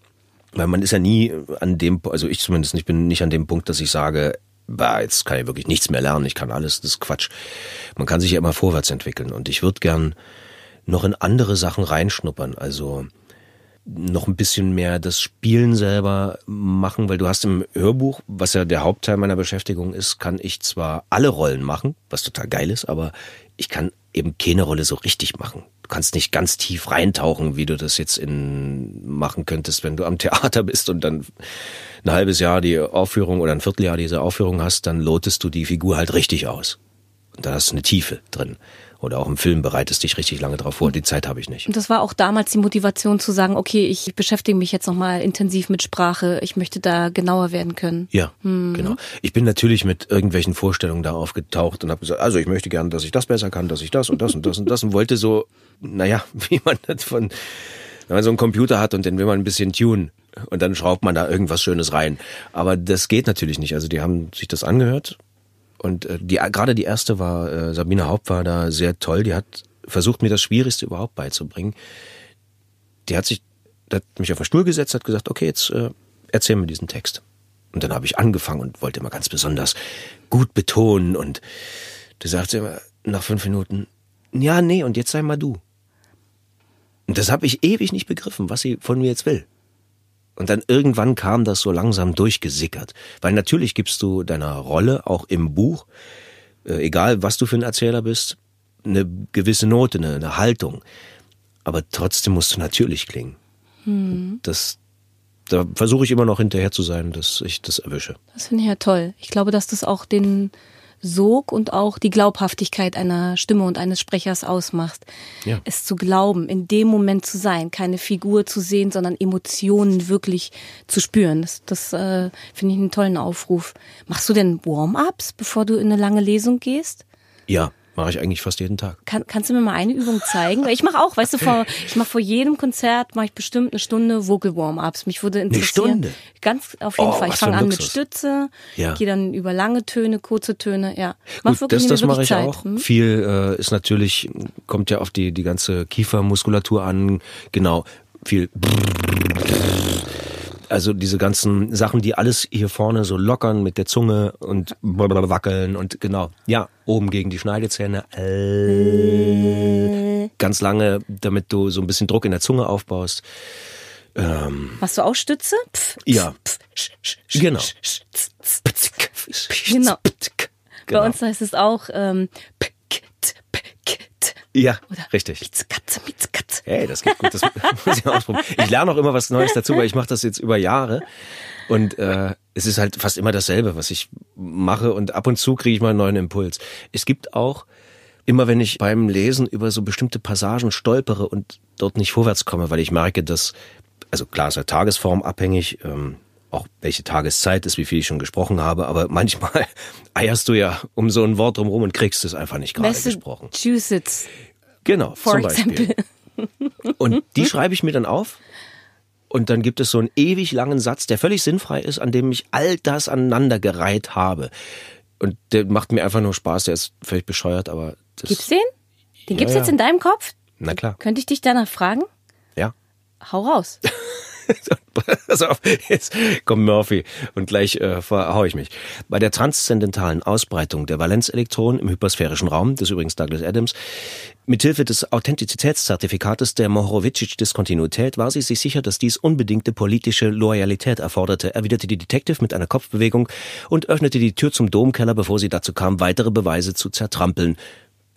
Weil 0.51 0.67
man 0.67 0.81
ist 0.81 0.91
ja 0.91 0.99
nie 0.99 1.31
an 1.59 1.77
dem, 1.77 2.01
also 2.09 2.27
ich 2.27 2.39
zumindest 2.39 2.73
nicht, 2.73 2.85
bin 2.85 3.07
nicht 3.07 3.23
an 3.23 3.29
dem 3.29 3.47
Punkt, 3.47 3.69
dass 3.69 3.79
ich 3.79 3.91
sage, 3.91 4.37
bah, 4.67 5.01
jetzt 5.01 5.25
kann 5.25 5.39
ich 5.39 5.47
wirklich 5.47 5.67
nichts 5.67 5.89
mehr 5.89 6.01
lernen, 6.01 6.25
ich 6.25 6.35
kann 6.35 6.51
alles, 6.51 6.81
das 6.81 6.91
ist 6.91 6.99
Quatsch. 6.99 7.29
Man 7.97 8.07
kann 8.07 8.19
sich 8.19 8.31
ja 8.31 8.37
immer 8.37 8.53
vorwärts 8.53 8.89
entwickeln 8.89 9.31
und 9.31 9.47
ich 9.47 9.61
würde 9.61 9.79
gern 9.79 10.15
noch 10.89 11.03
in 11.03 11.15
andere 11.15 11.55
Sachen 11.55 11.83
reinschnuppern, 11.83 12.55
also 12.55 13.05
noch 13.85 14.27
ein 14.27 14.35
bisschen 14.35 14.73
mehr 14.73 14.99
das 14.99 15.19
Spielen 15.19 15.75
selber 15.75 16.39
machen, 16.45 17.09
weil 17.09 17.17
du 17.17 17.27
hast 17.27 17.45
im 17.45 17.65
Hörbuch, 17.73 18.21
was 18.27 18.53
ja 18.53 18.65
der 18.65 18.83
Hauptteil 18.83 19.17
meiner 19.17 19.35
Beschäftigung 19.35 19.93
ist, 19.93 20.19
kann 20.19 20.37
ich 20.39 20.59
zwar 20.61 21.05
alle 21.09 21.29
Rollen 21.29 21.63
machen, 21.63 21.95
was 22.09 22.23
total 22.23 22.47
geil 22.47 22.69
ist, 22.69 22.85
aber 22.85 23.11
ich 23.57 23.69
kann 23.69 23.91
eben 24.13 24.37
keine 24.37 24.63
Rolle 24.63 24.85
so 24.85 24.95
richtig 24.95 25.39
machen. 25.39 25.63
Du 25.83 25.89
kannst 25.89 26.13
nicht 26.13 26.31
ganz 26.31 26.57
tief 26.57 26.91
reintauchen, 26.91 27.55
wie 27.55 27.65
du 27.65 27.77
das 27.77 27.97
jetzt 27.97 28.17
in 28.17 29.07
machen 29.07 29.45
könntest, 29.45 29.83
wenn 29.83 29.97
du 29.97 30.05
am 30.05 30.17
Theater 30.17 30.63
bist 30.63 30.89
und 30.89 31.03
dann 31.03 31.25
ein 32.03 32.11
halbes 32.11 32.39
Jahr 32.39 32.61
die 32.61 32.79
Aufführung 32.79 33.41
oder 33.41 33.51
ein 33.51 33.61
Vierteljahr 33.61 33.97
diese 33.97 34.21
Aufführung 34.21 34.61
hast, 34.61 34.85
dann 34.85 34.99
lotest 34.99 35.43
du 35.43 35.49
die 35.49 35.65
Figur 35.65 35.97
halt 35.97 36.13
richtig 36.13 36.47
aus. 36.47 36.79
Und 37.35 37.45
da 37.45 37.53
hast 37.53 37.71
du 37.71 37.73
eine 37.73 37.81
Tiefe 37.81 38.19
drin. 38.31 38.57
Oder 39.01 39.19
auch 39.19 39.27
im 39.27 39.37
Film 39.37 39.61
bereitest 39.61 40.03
dich 40.03 40.17
richtig 40.17 40.41
lange 40.41 40.57
drauf 40.57 40.75
vor. 40.75 40.91
Die 40.91 41.03
Zeit 41.03 41.25
habe 41.25 41.39
ich 41.39 41.49
nicht. 41.49 41.67
Und 41.67 41.77
das 41.77 41.89
war 41.89 42.01
auch 42.01 42.11
damals 42.11 42.51
die 42.51 42.57
Motivation 42.57 43.19
zu 43.19 43.31
sagen, 43.31 43.55
okay, 43.55 43.85
ich 43.85 44.13
beschäftige 44.13 44.57
mich 44.57 44.73
jetzt 44.73 44.87
nochmal 44.87 45.21
intensiv 45.21 45.69
mit 45.69 45.81
Sprache. 45.81 46.39
Ich 46.43 46.57
möchte 46.57 46.81
da 46.81 47.07
genauer 47.07 47.53
werden 47.53 47.75
können. 47.75 48.09
Ja, 48.11 48.33
mhm. 48.43 48.73
genau. 48.73 48.95
Ich 49.21 49.31
bin 49.31 49.45
natürlich 49.45 49.85
mit 49.85 50.07
irgendwelchen 50.09 50.53
Vorstellungen 50.53 51.01
da 51.01 51.13
aufgetaucht 51.13 51.83
und 51.83 51.91
habe 51.91 52.01
gesagt, 52.01 52.19
also 52.19 52.39
ich 52.39 52.47
möchte 52.47 52.67
gerne, 52.67 52.89
dass 52.89 53.05
ich 53.05 53.11
das 53.11 53.25
besser 53.25 53.49
kann, 53.49 53.69
dass 53.69 53.81
ich 53.81 53.89
das 53.89 54.09
und 54.09 54.21
das 54.21 54.35
und 54.35 54.45
das 54.45 54.57
und 54.57 54.69
das 54.69 54.83
und 54.83 54.91
wollte 54.91 55.15
so, 55.15 55.45
naja, 55.79 56.25
wie 56.33 56.59
man 56.65 56.77
das 56.85 57.05
von, 57.05 57.29
wenn 58.09 58.15
man 58.15 58.23
so 58.23 58.29
einen 58.29 58.37
Computer 58.37 58.81
hat 58.81 58.93
und 58.93 59.05
den 59.05 59.17
will 59.17 59.25
man 59.25 59.39
ein 59.39 59.45
bisschen 59.45 59.71
tun 59.71 60.11
und 60.49 60.61
dann 60.61 60.75
schraubt 60.75 61.05
man 61.05 61.15
da 61.15 61.29
irgendwas 61.29 61.61
Schönes 61.63 61.93
rein. 61.93 62.19
Aber 62.51 62.75
das 62.75 63.07
geht 63.07 63.27
natürlich 63.27 63.59
nicht. 63.59 63.75
Also 63.75 63.87
die 63.87 64.01
haben 64.01 64.29
sich 64.35 64.49
das 64.49 64.65
angehört 64.65 65.17
und 65.81 66.05
äh, 66.05 66.17
die, 66.21 66.35
gerade 66.35 66.75
die 66.75 66.83
erste 66.83 67.19
war, 67.19 67.51
äh, 67.51 67.73
Sabine 67.73 68.07
Haupt 68.07 68.29
war 68.29 68.43
da 68.43 68.71
sehr 68.71 68.99
toll. 68.99 69.23
Die 69.23 69.33
hat 69.33 69.63
versucht, 69.87 70.21
mir 70.21 70.29
das 70.29 70.41
Schwierigste 70.41 70.85
überhaupt 70.85 71.15
beizubringen. 71.15 71.73
Die 73.07 73.17
hat 73.17 73.25
sich, 73.25 73.41
hat 73.91 74.03
mich 74.19 74.31
auf 74.31 74.37
den 74.37 74.45
Stuhl 74.45 74.63
gesetzt, 74.63 74.93
hat 74.93 75.03
gesagt, 75.03 75.29
okay, 75.29 75.45
jetzt 75.45 75.71
äh, 75.71 75.89
erzähl 76.31 76.55
mir 76.55 76.67
diesen 76.67 76.87
Text. 76.87 77.23
Und 77.71 77.83
dann 77.83 77.93
habe 77.93 78.05
ich 78.05 78.17
angefangen 78.17 78.61
und 78.61 78.81
wollte 78.81 78.99
immer 78.99 79.09
ganz 79.09 79.29
besonders 79.29 79.75
gut 80.29 80.53
betonen 80.53 81.15
und 81.15 81.41
du 82.19 82.27
sagst 82.27 82.53
immer 82.53 82.79
nach 83.03 83.23
fünf 83.23 83.45
Minuten, 83.45 83.87
ja, 84.31 84.61
nee, 84.61 84.83
und 84.83 84.97
jetzt 84.97 85.11
sei 85.11 85.21
mal 85.21 85.37
du. 85.37 85.57
Und 87.07 87.17
das 87.17 87.31
habe 87.31 87.45
ich 87.45 87.63
ewig 87.63 87.91
nicht 87.91 88.07
begriffen, 88.07 88.49
was 88.49 88.61
sie 88.61 88.77
von 88.79 88.99
mir 88.99 89.07
jetzt 89.07 89.25
will. 89.25 89.45
Und 90.39 90.49
dann 90.49 90.63
irgendwann 90.67 91.15
kam 91.15 91.43
das 91.43 91.59
so 91.59 91.71
langsam 91.71 92.15
durchgesickert. 92.15 92.93
Weil 93.21 93.33
natürlich 93.33 93.75
gibst 93.75 94.01
du 94.01 94.23
deiner 94.23 94.53
Rolle 94.53 95.05
auch 95.05 95.25
im 95.25 95.53
Buch, 95.53 95.85
äh, 96.65 96.85
egal 96.85 97.21
was 97.21 97.37
du 97.37 97.45
für 97.45 97.57
ein 97.57 97.61
Erzähler 97.61 98.01
bist, 98.01 98.37
eine 98.85 99.05
gewisse 99.33 99.67
Note, 99.67 99.97
eine, 99.97 100.15
eine 100.15 100.37
Haltung. 100.37 100.81
Aber 101.65 101.87
trotzdem 101.89 102.33
musst 102.33 102.55
du 102.55 102.59
natürlich 102.59 103.05
klingen. 103.05 103.35
Hm. 103.83 104.39
Das, 104.41 104.79
da 105.49 105.65
versuche 105.75 106.05
ich 106.05 106.11
immer 106.11 106.25
noch 106.25 106.37
hinterher 106.39 106.71
zu 106.71 106.83
sein, 106.83 107.11
dass 107.11 107.41
ich 107.45 107.61
das 107.61 107.79
erwische. 107.79 108.15
Das 108.33 108.47
finde 108.47 108.63
ich 108.63 108.69
ja 108.69 108.75
toll. 108.75 109.13
Ich 109.17 109.29
glaube, 109.29 109.51
dass 109.51 109.67
das 109.67 109.83
auch 109.83 110.05
den 110.05 110.51
Sog 111.01 111.51
und 111.51 111.73
auch 111.73 111.97
die 111.97 112.09
Glaubhaftigkeit 112.09 112.97
einer 112.97 113.37
Stimme 113.37 113.63
und 113.63 113.77
eines 113.77 113.99
Sprechers 113.99 114.43
ausmacht. 114.43 115.05
Ja. 115.45 115.59
Es 115.63 115.85
zu 115.85 115.95
glauben, 115.95 116.49
in 116.49 116.67
dem 116.67 116.87
Moment 116.87 117.25
zu 117.25 117.37
sein, 117.37 117.71
keine 117.71 117.97
Figur 117.97 118.45
zu 118.45 118.59
sehen, 118.59 118.91
sondern 118.91 119.15
Emotionen 119.19 120.07
wirklich 120.07 120.51
zu 120.87 120.99
spüren. 120.99 121.41
Das, 121.41 121.63
das 121.65 121.93
äh, 121.93 122.29
finde 122.53 122.73
ich 122.73 122.79
einen 122.79 122.91
tollen 122.91 123.17
Aufruf. 123.17 123.73
Machst 124.07 124.27
du 124.29 124.33
denn 124.33 124.59
Warm-ups, 124.65 125.33
bevor 125.33 125.65
du 125.65 125.75
in 125.75 125.91
eine 125.91 126.01
lange 126.01 126.21
Lesung 126.21 126.59
gehst? 126.59 127.05
Ja, 127.47 127.71
Mache 127.99 128.11
ich 128.11 128.19
eigentlich 128.19 128.41
fast 128.41 128.59
jeden 128.59 128.77
Tag. 128.77 128.97
Kann, 129.05 129.25
kannst 129.27 129.49
du 129.49 129.53
mir 129.53 129.61
mal 129.61 129.73
eine 129.73 129.93
Übung 129.93 130.21
zeigen? 130.25 130.67
Ich 130.67 130.83
mache 130.83 130.97
auch, 130.97 131.17
weißt 131.17 131.33
du, 131.33 131.37
vor, 131.37 131.65
ich 131.85 131.95
mache 131.95 132.07
vor 132.07 132.21
jedem 132.21 132.57
Konzert 132.57 133.15
mache 133.15 133.25
ich 133.25 133.33
bestimmt 133.33 133.73
eine 133.73 133.79
Stunde 133.79 134.27
Vocal 134.27 134.55
Warm-ups. 134.55 135.05
Mich 135.05 135.23
würde 135.23 135.41
interessieren. 135.41 135.85
Eine 135.85 135.93
Stunde? 135.93 136.13
Ganz 136.41 136.77
auf 136.79 136.97
jeden 136.97 137.09
oh, 137.09 137.13
Fall. 137.13 137.29
Ich 137.29 137.35
fange 137.35 137.57
an 137.57 137.67
mit 137.67 137.81
Stütze, 137.83 138.49
ja. 138.75 138.93
gehe 138.93 139.07
dann 139.07 139.33
über 139.33 139.53
lange 139.53 139.85
Töne, 139.85 140.19
kurze 140.19 140.57
Töne, 140.57 140.97
ja. 140.97 141.15
Mach 141.43 141.51
Gut, 141.51 141.61
wirklich, 141.61 141.87
das 141.87 141.99
das 141.99 142.07
mache 142.07 142.23
ich 142.23 142.29
Zeit. 142.29 142.47
auch. 142.47 142.63
Hm? 142.63 142.77
Viel 142.77 143.55
äh, 143.57 143.59
ist 143.59 143.71
natürlich, 143.71 144.29
kommt 144.67 144.89
ja 144.89 144.99
auf 144.99 145.09
die, 145.09 145.31
die 145.31 145.43
ganze 145.43 145.85
Kiefermuskulatur 145.85 146.83
an. 146.83 147.21
Genau, 147.51 147.83
viel 148.25 148.49
also 150.69 150.93
diese 150.93 151.17
ganzen 151.17 151.75
Sachen, 151.75 152.01
die 152.01 152.15
alles 152.15 152.47
hier 152.51 152.69
vorne 152.69 153.03
so 153.05 153.17
lockern 153.17 153.63
mit 153.63 153.77
der 153.77 153.85
Zunge 153.85 154.33
und 154.39 154.75
wackeln 154.81 155.75
und 155.75 155.99
genau, 155.99 156.31
ja, 156.45 156.69
oben 156.85 157.09
gegen 157.09 157.29
die 157.29 157.39
Schneidezähne. 157.39 158.05
Äh, 158.15 159.49
ganz 160.37 160.61
lange, 160.61 160.99
damit 161.07 161.51
du 161.51 161.69
so 161.69 161.81
ein 161.81 161.87
bisschen 161.87 162.07
Druck 162.07 162.25
in 162.25 162.31
der 162.31 162.39
Zunge 162.39 162.67
aufbaust. 162.67 163.23
Ähm, 164.15 164.71
Machst 164.79 164.97
du 164.97 165.03
auch 165.03 165.15
Stütze? 165.15 165.55
Pf, 165.75 165.97
ja. 166.05 166.33
genau. 167.33 167.59
genau. 169.67 169.97
Bei 170.87 171.05
uns 171.05 171.21
heißt 171.21 171.41
es 171.41 171.53
auch 171.53 171.89
ähm, 171.93 172.29
ja, 174.53 174.79
Oder 174.89 175.05
richtig. 175.13 175.41
Miezekatze, 175.41 176.01
Miezekatze. 176.05 176.61
Hey, 176.65 176.87
das 176.87 177.01
geht 177.01 177.17
gut, 177.17 177.33
das 177.33 177.41
muss 177.85 177.97
ich 177.97 178.05
ausprobieren. 178.05 178.45
Ich 178.57 178.69
lerne 178.69 178.91
auch 178.91 178.97
immer 178.97 179.13
was 179.13 179.29
Neues 179.29 179.53
dazu, 179.53 179.75
weil 179.75 179.85
ich 179.85 179.95
mache 179.95 180.07
das 180.07 180.23
jetzt 180.23 180.39
über 180.39 180.57
Jahre. 180.57 181.01
Und 181.67 181.99
äh, 181.99 182.35
es 182.55 182.65
ist 182.65 182.77
halt 182.79 182.95
fast 182.95 183.17
immer 183.17 183.31
dasselbe, 183.31 183.75
was 183.75 183.91
ich 183.91 184.09
mache. 184.35 184.93
Und 184.93 185.13
ab 185.13 185.27
und 185.27 185.37
zu 185.37 185.55
kriege 185.55 185.75
ich 185.75 185.81
mal 185.81 185.89
einen 185.89 185.97
neuen 185.99 186.15
Impuls. 186.15 186.59
Es 186.91 187.05
gibt 187.05 187.33
auch, 187.33 187.65
immer 188.25 188.47
wenn 188.47 188.59
ich 188.59 188.77
beim 188.77 189.09
Lesen 189.09 189.47
über 189.47 189.71
so 189.71 189.81
bestimmte 189.81 190.19
Passagen 190.19 190.71
stolpere 190.71 191.27
und 191.27 191.59
dort 191.77 191.97
nicht 191.97 192.11
vorwärts 192.11 192.45
komme, 192.45 192.69
weil 192.69 192.79
ich 192.79 192.91
merke, 192.91 193.23
dass, 193.23 193.53
also 194.11 194.25
klar 194.25 194.49
ist 194.49 194.55
ja 194.55 194.63
Tagesform 194.63 195.23
abhängig, 195.23 195.79
ähm, 195.83 196.17
auch 196.51 196.67
welche 196.81 197.03
Tageszeit 197.03 197.65
ist, 197.65 197.77
wie 197.77 197.85
viel 197.85 197.99
ich 197.99 198.07
schon 198.07 198.19
gesprochen 198.19 198.61
habe, 198.61 198.87
aber 198.87 199.07
manchmal 199.09 199.67
eierst 200.13 200.47
du 200.47 200.53
ja 200.53 200.81
um 200.95 201.09
so 201.09 201.23
ein 201.23 201.37
Wort 201.37 201.57
drumherum 201.57 201.83
und 201.83 201.93
kriegst 201.93 202.25
es 202.25 202.33
einfach 202.33 202.57
nicht 202.57 202.73
gerade 202.73 202.99
gesprochen. 202.99 203.49
Massachusetts. 203.51 204.27
Genau, 204.83 205.15
For 205.15 205.33
zum 205.33 205.41
Beispiel. 205.43 205.95
Und 206.97 207.23
die 207.35 207.45
schreibe 207.45 207.73
ich 207.73 207.83
mir 207.83 207.91
dann 207.91 208.05
auf 208.05 208.39
und 209.27 209.49
dann 209.49 209.61
gibt 209.61 209.79
es 209.79 209.91
so 209.91 209.99
einen 209.99 210.09
ewig 210.15 210.51
langen 210.51 210.79
Satz, 210.79 211.05
der 211.05 211.17
völlig 211.17 211.43
sinnfrei 211.43 211.81
ist, 211.81 211.99
an 211.99 212.11
dem 212.11 212.31
ich 212.31 212.45
all 212.51 212.77
das 212.77 213.07
aneinandergereiht 213.07 214.15
habe. 214.15 214.49
Und 215.19 215.37
der 215.51 215.65
macht 215.65 215.91
mir 215.91 216.03
einfach 216.03 216.21
nur 216.21 216.33
Spaß, 216.33 216.65
der 216.65 216.73
ist 216.73 216.93
völlig 217.03 217.25
bescheuert, 217.25 217.69
aber 217.69 217.95
das. 218.15 218.29
Gibt's 218.29 218.47
den? 218.47 218.59
Den 219.27 219.37
gibt's 219.37 219.53
ja. 219.53 219.59
jetzt 219.59 219.69
in 219.69 219.77
deinem 219.77 219.99
Kopf? 219.99 220.33
Na 220.57 220.73
klar. 220.73 220.95
Könnte 220.97 221.19
ich 221.19 221.25
dich 221.25 221.41
danach 221.41 221.67
fragen? 221.67 222.01
Ja. 222.55 222.73
Hau 223.31 223.41
raus. 223.41 223.79
Pass 225.27 225.41
auf, 225.41 225.61
jetzt 225.87 226.13
kommt 226.45 226.65
Murphy 226.65 227.03
und 227.35 227.47
gleich 227.47 227.75
äh, 227.77 228.01
verhau 228.01 228.45
ich 228.45 228.55
mich. 228.55 228.69
Bei 229.07 229.19
der 229.19 229.31
transzendentalen 229.31 230.23
Ausbreitung 230.23 230.85
der 230.85 230.99
Valenzelektronen 230.99 231.79
im 231.79 231.89
hypersphärischen 231.89 232.47
Raum, 232.47 232.75
das 232.75 232.83
ist 232.83 232.91
übrigens 232.91 233.15
Douglas 233.15 233.43
Adams, 233.43 233.73
mithilfe 234.45 234.85
des 234.85 235.11
Authentizitätszertifikates 235.11 236.55
der 236.55 236.69
Mohorovičić-Diskontinuität 236.69 238.17
war 238.17 238.31
sie 238.31 238.41
sich 238.41 238.59
sicher, 238.59 238.81
dass 238.81 238.97
dies 238.97 239.17
unbedingte 239.17 239.71
politische 239.71 240.29
Loyalität 240.29 240.99
erforderte, 240.99 241.53
erwiderte 241.53 241.87
die 241.87 241.97
Detective 241.97 242.37
mit 242.41 242.53
einer 242.53 242.67
Kopfbewegung 242.67 243.29
und 243.69 243.89
öffnete 243.89 244.19
die 244.19 244.33
Tür 244.33 244.51
zum 244.51 244.71
Domkeller, 244.71 245.13
bevor 245.13 245.39
sie 245.39 245.49
dazu 245.49 245.73
kam, 245.73 245.99
weitere 245.99 246.31
Beweise 246.31 246.73
zu 246.73 246.89
zertrampeln. 246.89 247.57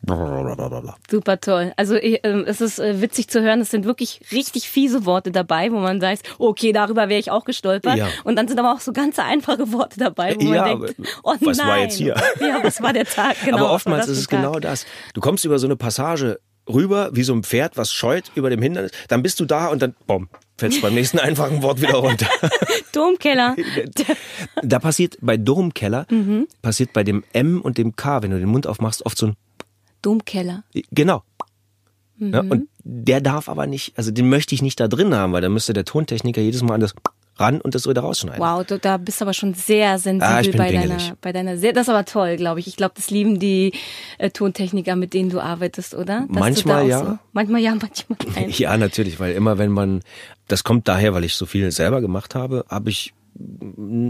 Blablabla. 0.03 0.97
Super 1.11 1.41
toll. 1.41 1.73
Also 1.77 1.97
ähm, 1.97 2.45
es 2.47 2.61
ist 2.61 2.79
äh, 2.79 3.01
witzig 3.01 3.29
zu 3.29 3.43
hören, 3.43 3.61
es 3.61 3.71
sind 3.71 3.85
wirklich 3.85 4.21
richtig 4.33 4.69
fiese 4.69 5.07
Worte 5.07 5.31
dabei, 5.31 5.71
wo 5.73 5.79
man 5.79 6.01
sagt, 6.01 6.23
okay, 6.39 6.73
darüber 6.73 7.09
wäre 7.09 7.21
ich 7.21 7.31
auch 7.31 7.45
gestolpert. 7.45 7.97
Ja. 7.97 8.09
Und 8.25 8.37
dann 8.37 8.49
sind 8.49 8.59
aber 8.59 8.73
auch 8.73 8.81
so 8.81 8.93
ganz 8.93 9.19
einfache 9.19 9.73
Worte 9.73 9.99
dabei, 9.99 10.35
wo 10.39 10.53
Ja, 10.53 10.67
man 10.67 10.81
denkt, 10.83 10.95
oh 11.23 11.35
was 11.41 11.59
nein. 11.59 11.69
war 11.69 11.79
jetzt 11.79 11.97
hier? 11.97 12.15
Ja, 12.41 12.59
was 12.63 12.83
war 12.83 12.93
der 12.93 13.05
Tag? 13.05 13.37
Genau, 13.45 13.59
Aber 13.59 13.73
oftmals 13.73 14.09
ist 14.09 14.19
es 14.19 14.29
genau 14.29 14.55
Tag? 14.55 14.63
das. 14.63 14.87
Du 15.15 15.21
kommst 15.21 15.45
über 15.45 15.59
so 15.59 15.67
eine 15.67 15.77
Passage 15.77 16.41
rüber, 16.69 17.11
wie 17.13 17.23
so 17.23 17.33
ein 17.35 17.43
Pferd, 17.43 17.77
was 17.77 17.93
scheut 17.93 18.31
über 18.35 18.49
dem 18.51 18.63
Hindernis, 18.63 18.93
dann 19.09 19.23
bist 19.23 19.41
du 19.41 19.45
da 19.45 19.67
und 19.69 19.83
dann, 19.83 19.95
bom, 20.07 20.29
fällst 20.57 20.81
beim 20.83 20.95
nächsten 20.95 21.19
einfachen 21.21 21.63
Wort 21.63 21.81
wieder 21.81 21.95
runter. 21.97 22.27
Domkeller. 22.93 23.57
da 24.63 24.79
passiert 24.79 25.17
bei 25.21 25.37
Domkeller, 25.37 26.07
passiert 26.63 26.93
bei 26.93 27.03
dem 27.05 27.25
M 27.33 27.61
und 27.61 27.79
dem 27.79 27.97
K, 27.97 28.23
wenn 28.23 28.31
du 28.31 28.39
den 28.39 28.49
Mund 28.49 28.67
aufmachst, 28.67 29.05
oft 29.07 29.19
so 29.19 29.27
ein, 29.29 29.37
Domkeller. 30.03 30.65
genau. 30.91 31.23
Mhm. 32.17 32.33
Ja, 32.33 32.41
und 32.41 32.69
der 32.85 33.21
darf 33.21 33.49
aber 33.49 33.67
nicht, 33.67 33.97
also 33.97 34.11
den 34.11 34.29
möchte 34.29 34.55
ich 34.55 34.63
nicht 34.63 34.79
da 34.79 34.89
drin 34.89 35.15
haben, 35.15 35.33
weil 35.33 35.41
dann 35.41 35.53
müsste 35.53 35.73
der 35.73 35.85
Tontechniker 35.85 36.41
jedes 36.41 36.63
Mal 36.63 36.75
an 36.75 36.81
das 36.81 36.95
ran 37.37 37.61
und 37.61 37.75
das 37.75 37.89
wieder 37.89 38.03
rausschneiden. 38.03 38.41
Wow, 38.41 38.65
du, 38.65 38.79
da 38.79 38.99
bist 38.99 39.21
du 39.21 39.25
aber 39.25 39.33
schon 39.33 39.55
sehr 39.55 39.99
sensibel 39.99 40.55
Ah, 40.55 40.57
bei 40.57 40.73
deiner, 40.73 40.99
bei 41.21 41.33
deiner, 41.33 41.57
sehr, 41.57 41.73
das 41.73 41.85
ist 41.85 41.89
aber 41.89 42.05
toll, 42.05 42.37
glaube 42.37 42.61
ich. 42.61 42.67
Ich 42.67 42.77
glaube, 42.77 42.93
das 42.95 43.11
lieben 43.11 43.39
die 43.39 43.73
äh, 44.19 44.31
Tontechniker, 44.31 44.97
mit 44.97 45.15
denen 45.15 45.31
du 45.31 45.41
arbeitest, 45.41 45.95
oder? 45.95 46.27
Dass 46.29 46.39
Manchmal 46.39 46.87
ja. 46.87 47.05
So, 47.05 47.19
manchmal 47.33 47.61
ja, 47.61 47.75
manchmal 47.81 48.19
nein. 48.35 48.51
Ja, 48.51 48.77
natürlich, 48.77 49.19
weil 49.19 49.35
immer 49.35 49.59
wenn 49.59 49.71
man, 49.71 50.03
das 50.49 50.63
kommt 50.65 50.89
daher, 50.89 51.15
weil 51.15 51.25
ich 51.25 51.35
so 51.35 51.47
viel 51.47 51.71
selber 51.71 52.01
gemacht 52.01 52.35
habe, 52.35 52.65
habe 52.69 52.91
ich 52.91 53.15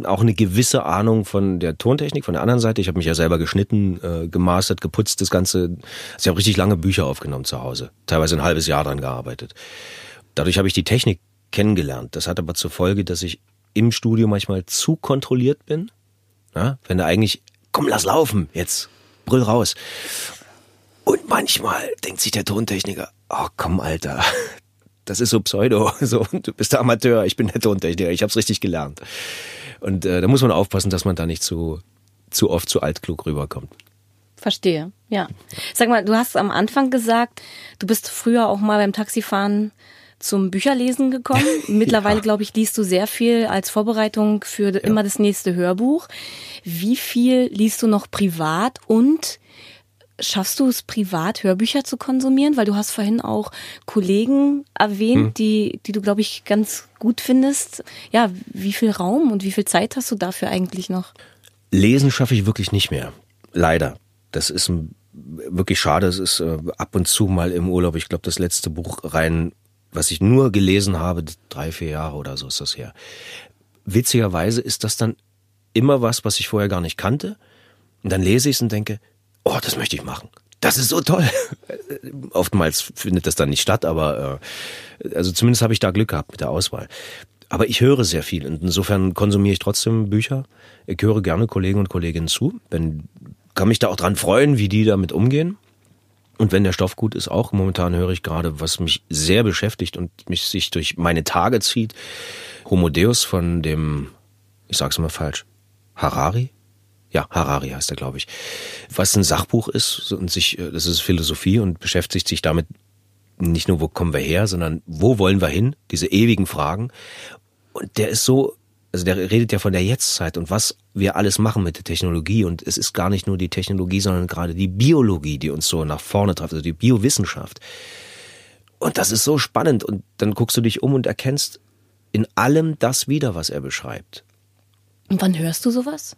auch 0.05 0.21
eine 0.21 0.35
gewisse 0.35 0.85
Ahnung 0.85 1.25
von 1.25 1.61
der 1.61 1.79
Tontechnik, 1.79 2.25
von 2.25 2.35
der 2.35 2.43
anderen 2.43 2.61
Seite. 2.61 2.81
Ich 2.81 2.89
habe 2.89 2.99
mich 2.99 3.07
ja 3.07 3.15
selber 3.15 3.39
geschnitten, 3.39 4.01
äh, 4.03 4.29
gemastert, 4.29 4.81
geputzt, 4.81 5.21
das 5.21 5.31
Ganze. 5.31 5.77
Also 6.15 6.19
ich 6.19 6.29
habe 6.29 6.39
richtig 6.39 6.57
lange 6.57 6.77
Bücher 6.77 7.07
aufgenommen 7.07 7.45
zu 7.45 7.63
Hause, 7.63 7.91
teilweise 8.07 8.37
ein 8.37 8.43
halbes 8.43 8.67
Jahr 8.67 8.85
dran 8.85 9.01
gearbeitet. 9.01 9.55
Dadurch 10.35 10.59
habe 10.59 10.69
ich 10.69 10.75
die 10.75 10.85
Technik 10.85 11.21
kennengelernt. 11.51 12.17
Das 12.17 12.27
hat 12.27 12.39
aber 12.39 12.55
zur 12.55 12.71
Folge, 12.71 13.05
dass 13.05 13.23
ich 13.23 13.41
im 13.75 13.93
Studio 13.93 14.27
manchmal 14.27 14.67
zu 14.67 14.97
kontrolliert 14.97 15.65
bin. 15.67 15.91
Ja, 16.55 16.79
wenn 16.87 16.99
da 16.99 17.07
eigentlich, 17.07 17.43
komm, 17.71 17.89
lass 17.89 18.05
laufen, 18.05 18.49
jetzt, 18.53 18.89
brüll 19.25 19.43
raus. 19.43 19.75
Und 21.05 21.29
manchmal 21.29 21.83
denkt 22.05 22.21
sich 22.21 22.33
der 22.33 22.45
Tontechniker, 22.45 23.11
oh 23.29 23.49
komm, 23.57 23.81
Alter, 23.81 24.23
das 25.13 25.21
ist 25.21 25.31
so 25.31 25.41
Pseudo, 25.41 25.93
so, 26.01 26.27
du 26.33 26.53
bist 26.53 26.73
der 26.73 26.81
Amateur, 26.81 27.25
ich 27.25 27.37
bin 27.37 27.49
der 27.49 27.61
Tontechniker, 27.61 28.11
ich 28.11 28.23
hab's 28.23 28.37
richtig 28.37 28.61
gelernt. 28.61 29.01
Und 29.81 30.07
äh, 30.07 30.23
da 30.23 30.29
muss 30.29 30.41
man 30.41 30.51
aufpassen, 30.51 30.91
dass 30.91 31.05
man 31.05 31.17
da 31.17 31.27
nicht 31.27 31.43
zu, 31.43 31.81
zu 32.31 32.51
oft 32.51 32.69
zu 32.69 32.81
altklug 32.81 33.27
rüberkommt. 33.27 33.69
Verstehe, 34.37 34.91
ja. 35.09 35.29
Sag 35.75 35.91
mal, 35.91 36.03
du 36.05 36.17
hast 36.17 36.37
am 36.37 36.51
Anfang 36.51 36.91
gesagt, 36.91 37.43
du 37.79 37.87
bist 37.87 38.09
früher 38.09 38.49
auch 38.49 38.59
mal 38.59 38.79
beim 38.79 38.93
Taxifahren 38.93 39.71
zum 40.19 40.51
Bücherlesen 40.51 41.11
gekommen. 41.11 41.45
Mittlerweile, 41.69 42.23
glaube 42.23 42.43
ich, 42.43 42.55
liest 42.55 42.79
du 42.79 42.83
sehr 42.83 43.07
viel 43.07 43.47
als 43.47 43.69
Vorbereitung 43.69 44.43
für 44.45 44.71
immer 44.71 45.03
das 45.03 45.19
nächste 45.19 45.55
Hörbuch. 45.55 46.09
Wie 46.65 46.97
viel 46.97 47.51
liest 47.53 47.83
du 47.83 47.87
noch 47.87 48.11
privat 48.11 48.79
und 48.87 49.39
schaffst 50.21 50.61
du 50.61 50.69
es 50.69 50.83
privat, 50.83 51.43
Hörbücher 51.43 51.85
zu 51.85 51.97
konsumieren? 51.97 52.57
Weil 52.57 52.67
du 52.67 52.75
hast 52.75 52.91
vorhin 52.91 53.21
auch 53.21 53.51
Kollegen 53.87 54.65
erwähnt, 54.79 55.27
Hm. 55.27 55.35
die, 55.35 55.81
die 55.87 55.93
du, 55.93 56.01
glaube 56.01 56.21
ich, 56.21 56.45
ganz 56.45 56.89
gut 56.99 57.21
findest. 57.21 57.83
Ja, 58.11 58.31
wie 58.47 58.73
viel 58.73 58.91
Raum 58.91 59.33
und 59.33 59.43
wie 59.43 59.53
viel 59.53 59.65
Zeit 59.65 59.97
hast 59.97 60.11
du 60.11 60.15
dafür 60.17 60.49
eigentlich 60.49 60.91
noch? 60.91 61.15
Lesen 61.71 62.11
schaffe 62.11 62.35
ich 62.35 62.47
wirklich 62.47 62.73
nicht 62.73 62.91
mehr. 62.91 63.13
Leider. 63.53 63.97
Das 64.31 64.51
ist 64.51 64.71
wirklich 65.13 65.81
schade. 65.81 66.07
Es 66.07 66.19
ist 66.19 66.41
äh, 66.41 66.59
ab 66.79 66.95
und 66.95 67.09
zu 67.09 67.27
mal 67.27 67.51
im 67.53 67.69
Urlaub. 67.69 67.97
Ich 67.97 68.09
glaube, 68.09 68.23
das 68.25 68.39
letzte 68.39 68.71
Buch 68.71 69.01
rein, 69.05 69.53
was 69.93 70.11
ich 70.11 70.21
nur 70.21 70.53
gelesen 70.53 70.99
habe, 70.99 71.25
drei, 71.49 71.73
vier 71.73 71.89
Jahre 71.89 72.17
oder 72.17 72.37
so 72.37 72.47
ist 72.47 72.61
das 72.61 72.77
her. 72.77 72.95
Witzigerweise 73.85 74.61
ist 74.61 74.85
das 74.85 74.97
dann 74.97 75.17
immer 75.73 76.01
was, 76.03 76.25
was 76.25 76.39
ich 76.41 76.49
vorher 76.49 76.69
gar 76.69 76.81
nicht 76.81 76.97
kannte. 76.97 77.37
Und 78.03 78.11
dann 78.11 78.23
lese 78.23 78.49
ich 78.49 78.57
es 78.57 78.63
und 78.63 78.73
denke, 78.73 79.01
oh, 79.45 79.59
das 79.63 79.77
möchte 79.77 79.97
ich 79.97 80.05
machen. 80.05 80.29
Das 80.61 80.79
ist 80.79 80.91
so 80.91 81.01
toll. 81.01 81.29
Oftmals 82.31 82.93
findet 82.95 83.27
das 83.27 83.35
dann 83.35 83.51
nicht 83.51 83.61
statt, 83.61 83.85
aber 83.85 84.41
äh, 85.05 85.15
also 85.17 85.33
zumindest 85.33 85.63
habe 85.63 85.73
ich 85.73 85.81
da 85.81 85.91
Glück 85.91 86.09
gehabt 86.09 86.31
mit 86.31 86.41
der 86.41 86.51
Auswahl. 86.51 86.89
Aber 87.49 87.69
ich 87.69 87.81
höre 87.81 88.05
sehr 88.05 88.23
viel 88.23 88.47
und 88.47 88.63
insofern 88.63 89.13
konsumiere 89.13 89.53
ich 89.53 89.59
trotzdem 89.59 90.09
Bücher. 90.09 90.45
Ich 90.87 91.03
höre 91.03 91.21
gerne 91.21 91.47
Kollegen 91.47 91.79
und 91.81 91.89
Kolleginnen 91.89 92.29
zu. 92.29 92.61
Wenn, 92.71 93.09
kann 93.55 93.69
mich 93.69 93.79
da 93.79 93.89
auch 93.89 93.97
dran 93.97 94.17
freuen, 94.17 94.57
wie 94.57 94.69
die 94.69 94.85
damit 94.85 95.13
umgehen. 95.13 95.59
Und 96.39 96.51
wenn 96.51 96.65
der 96.65 96.73
Stoff 96.73 96.97
gut 96.97 97.15
ist, 97.15 97.29
auch 97.29 97.53
momentan 97.53 97.95
höre 97.95 98.11
ich 98.11 98.23
gerade, 98.23 98.61
was 98.61 98.81
mich 98.81 99.03
sehr 99.11 99.45
beschäftigt 99.45 99.97
und 99.97 100.11
mich 100.31 100.45
sich 100.45 100.71
durch 100.71 100.97
meine 100.97 101.25
Tage 101.25 101.61
zieht. 101.61 101.95
Homo 102.65 102.89
Deus 102.89 103.23
von 103.23 103.63
dem, 103.63 104.09
ich 104.69 104.79
sag's 104.79 104.97
immer 104.97 105.11
falsch, 105.11 105.45
Harari? 105.95 106.51
Ja, 107.13 107.29
Harari 107.31 107.71
heißt 107.71 107.91
er, 107.91 107.97
glaube 107.97 108.19
ich. 108.19 108.27
Was 108.95 109.15
ein 109.17 109.23
Sachbuch 109.23 109.69
ist 109.69 110.13
und 110.13 110.31
sich, 110.31 110.59
äh, 110.59 110.71
das 110.71 110.87
ist 110.87 111.01
Philosophie 111.01 111.59
und 111.59 111.79
beschäftigt 111.79 112.27
sich 112.27 112.43
damit 112.43 112.67
nicht 113.39 113.69
nur, 113.69 113.81
wo 113.81 113.89
kommen 113.89 114.13
wir 114.13 114.21
her, 114.21 114.47
sondern 114.47 114.83
wo 114.87 115.19
wollen 115.19 115.41
wir 115.41 115.49
hin? 115.49 115.77
Diese 115.91 116.07
ewigen 116.07 116.47
Fragen. 116.47 116.91
Und 117.73 117.99
der 117.99 118.09
ist 118.09 118.25
so, 118.25 118.57
also 118.93 119.05
der 119.05 119.17
redet 119.31 119.53
ja 119.53 119.59
von 119.59 119.73
der 119.73 119.85
Jetztzeit 119.85 120.37
und 120.37 120.51
was 120.51 120.77
wir 120.95 121.17
alles 121.17 121.39
machen 121.39 121.63
mit 121.63 121.77
der 121.77 121.85
Technologie. 121.85 122.45
Und 122.45 122.63
es 122.63 122.79
ist 122.79 122.93
gar 122.93 123.11
nicht 123.11 123.27
nur 123.27 123.37
die 123.37 123.49
Technologie, 123.49 124.01
sondern 124.01 124.27
gerade 124.27 124.55
die 124.55 124.69
Biologie, 124.69 125.39
die 125.39 125.51
uns 125.51 125.67
so 125.67 125.85
nach 125.85 126.01
vorne 126.01 126.35
treibt, 126.35 126.53
also 126.53 126.63
die 126.63 126.73
Biowissenschaft. 126.73 127.61
Und 128.79 128.99
das 128.99 129.13
ist 129.13 129.25
so 129.25 129.39
spannend. 129.39 129.85
Und 129.85 130.03
dann 130.17 130.35
guckst 130.35 130.57
du 130.57 130.61
dich 130.61 130.83
um 130.83 130.95
und 130.95 131.07
erkennst 131.07 131.61
in 132.13 132.27
allem 132.35 132.79
das 132.79 133.09
wieder, 133.09 133.35
was 133.35 133.51
er 133.51 133.61
beschreibt. 133.61 134.25
Und 135.09 135.21
wann 135.21 135.39
hörst 135.39 135.65
du 135.67 135.71
sowas? 135.71 136.17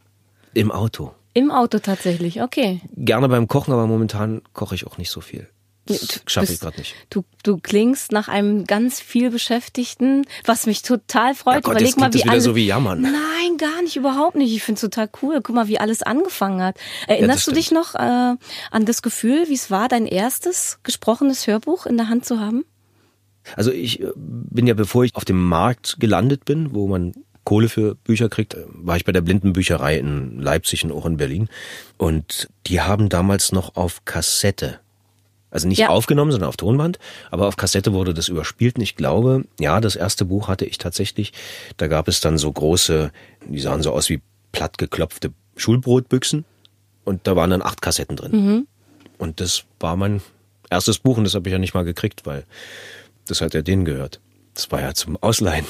Im 0.55 0.71
Auto. 0.71 1.13
Im 1.35 1.51
Auto 1.51 1.81
tatsächlich, 1.81 2.43
okay. 2.43 2.81
Gerne 2.97 3.29
beim 3.29 3.49
Kochen, 3.49 3.73
aber 3.73 3.87
momentan 3.87 4.43
koche 4.53 4.77
ich 4.77 4.87
auch 4.87 4.99
nicht 4.99 5.11
so 5.11 5.21
viel. 5.21 5.49
Das 5.87 6.01
Du 6.01 6.21
schaffe 6.27 6.53
ich 6.53 6.61
gerade 6.61 6.79
nicht. 6.79 6.95
Du, 7.11 7.25
du 7.43 7.59
klingst 7.59 8.13
nach 8.13 8.29
einem 8.29 8.65
ganz 8.65 9.01
viel 9.01 9.31
Beschäftigten, 9.31 10.25
was 10.47 10.67
mich 10.67 10.83
total 10.83 11.35
freut. 11.35 11.57
Ja 11.57 11.61
Gott, 11.61 11.73
Überleg 11.75 11.97
mal, 11.99 12.09
klingt 12.09 12.15
das 12.15 12.21
wie 12.21 12.25
wieder 12.25 12.33
alles, 12.33 12.45
so 12.45 12.57
wie 12.57 12.67
jammern. 12.67 13.03
Nein, 13.03 13.59
gar 13.59 13.83
nicht, 13.83 13.97
überhaupt 13.97 14.37
nicht. 14.37 14.55
Ich 14.55 14.63
find's 14.63 14.81
total 14.81 15.11
cool. 15.21 15.41
Guck 15.43 15.55
mal, 15.55 15.69
wie 15.69 15.79
alles 15.79 16.03
angefangen 16.03 16.63
hat. 16.63 16.79
Erinnerst 17.07 17.47
du 17.47 17.51
stimmt. 17.51 17.57
dich 17.59 17.71
noch 17.73 17.95
äh, 17.95 17.99
an 17.99 18.85
das 18.87 19.03
Gefühl, 19.03 19.49
wie 19.49 19.55
es 19.55 19.71
war, 19.71 19.89
dein 19.89 20.07
erstes 20.07 20.79
gesprochenes 20.85 21.47
Hörbuch 21.47 21.85
in 21.85 21.99
der 21.99 22.09
Hand 22.09 22.25
zu 22.25 22.41
haben? 22.41 22.65
Also 23.57 23.71
ich 23.71 24.01
äh, 24.01 24.11
bin 24.17 24.67
ja, 24.67 24.75
bevor 24.75 25.05
ich 25.05 25.15
auf 25.15 25.27
dem 25.27 25.43
Markt 25.43 25.97
gelandet 25.99 26.47
bin, 26.47 26.75
wo 26.75 26.89
man 26.89 27.13
Kohle 27.45 27.69
für 27.69 27.95
Bücher 27.95 28.29
kriegt, 28.29 28.55
äh, 28.55 28.65
war 28.69 28.97
ich 28.97 29.05
bei 29.05 29.13
der 29.13 29.21
Blindenbücherei 29.21 29.99
in 29.99 30.41
Leipzig 30.41 30.85
und 30.85 30.93
auch 30.93 31.07
in 31.07 31.17
Berlin. 31.17 31.49
Und 31.99 32.49
die 32.67 32.81
haben 32.81 33.09
damals 33.09 33.53
noch 33.53 33.77
auf 33.77 34.05
Kassette, 34.05 34.81
also 35.51 35.69
nicht 35.69 35.79
Ja. 35.79 35.89
aufgenommen, 35.89 36.31
sondern 36.33 36.49
auf 36.49 36.57
Tonband, 36.57 36.99
aber 37.31 37.47
auf 37.47 37.57
Kassette 37.57 37.93
wurde 37.93 38.15
das 38.15 38.29
überspielt. 38.29 38.77
Und 38.77 38.83
ich 38.83 38.97
glaube, 38.97 39.45
ja, 39.61 39.81
das 39.81 39.95
erste 39.97 40.25
Buch 40.25 40.49
hatte 40.49 40.65
ich 40.65 40.79
tatsächlich. 40.79 41.33
Da 41.77 41.87
gab 41.87 42.09
es 42.09 42.21
dann 42.21 42.39
so 42.39 42.51
große, 42.51 43.13
die 43.49 43.61
sahen 43.61 43.83
so 43.83 43.93
aus 43.93 44.09
wie 44.09 44.21
plattgeklopfte 44.53 45.33
Schulbrotbüchsen. 45.57 46.45
Und 47.05 47.27
da 47.27 47.37
waren 47.37 47.51
dann 47.51 47.63
acht 47.63 47.83
Kassetten 47.83 48.17
drin. 48.17 48.67
Und 49.19 49.41
das 49.41 49.65
war 49.79 49.95
mein 49.97 50.23
erstes 50.71 50.99
Buch 50.99 51.19
und 51.19 51.25
das 51.25 51.35
habe 51.35 51.49
ich 51.49 51.53
ja 51.53 51.59
nicht 51.59 51.75
mal 51.75 51.85
gekriegt, 51.85 52.25
weil 52.25 52.45
das 53.29 53.41
hat 53.43 53.53
ja 53.55 53.63
denen 53.63 53.85
gehört. 53.85 54.21
Das 54.55 54.73
war 54.73 54.81
ja 54.81 54.95
zum 54.95 55.17
Ausleihen. 55.23 55.67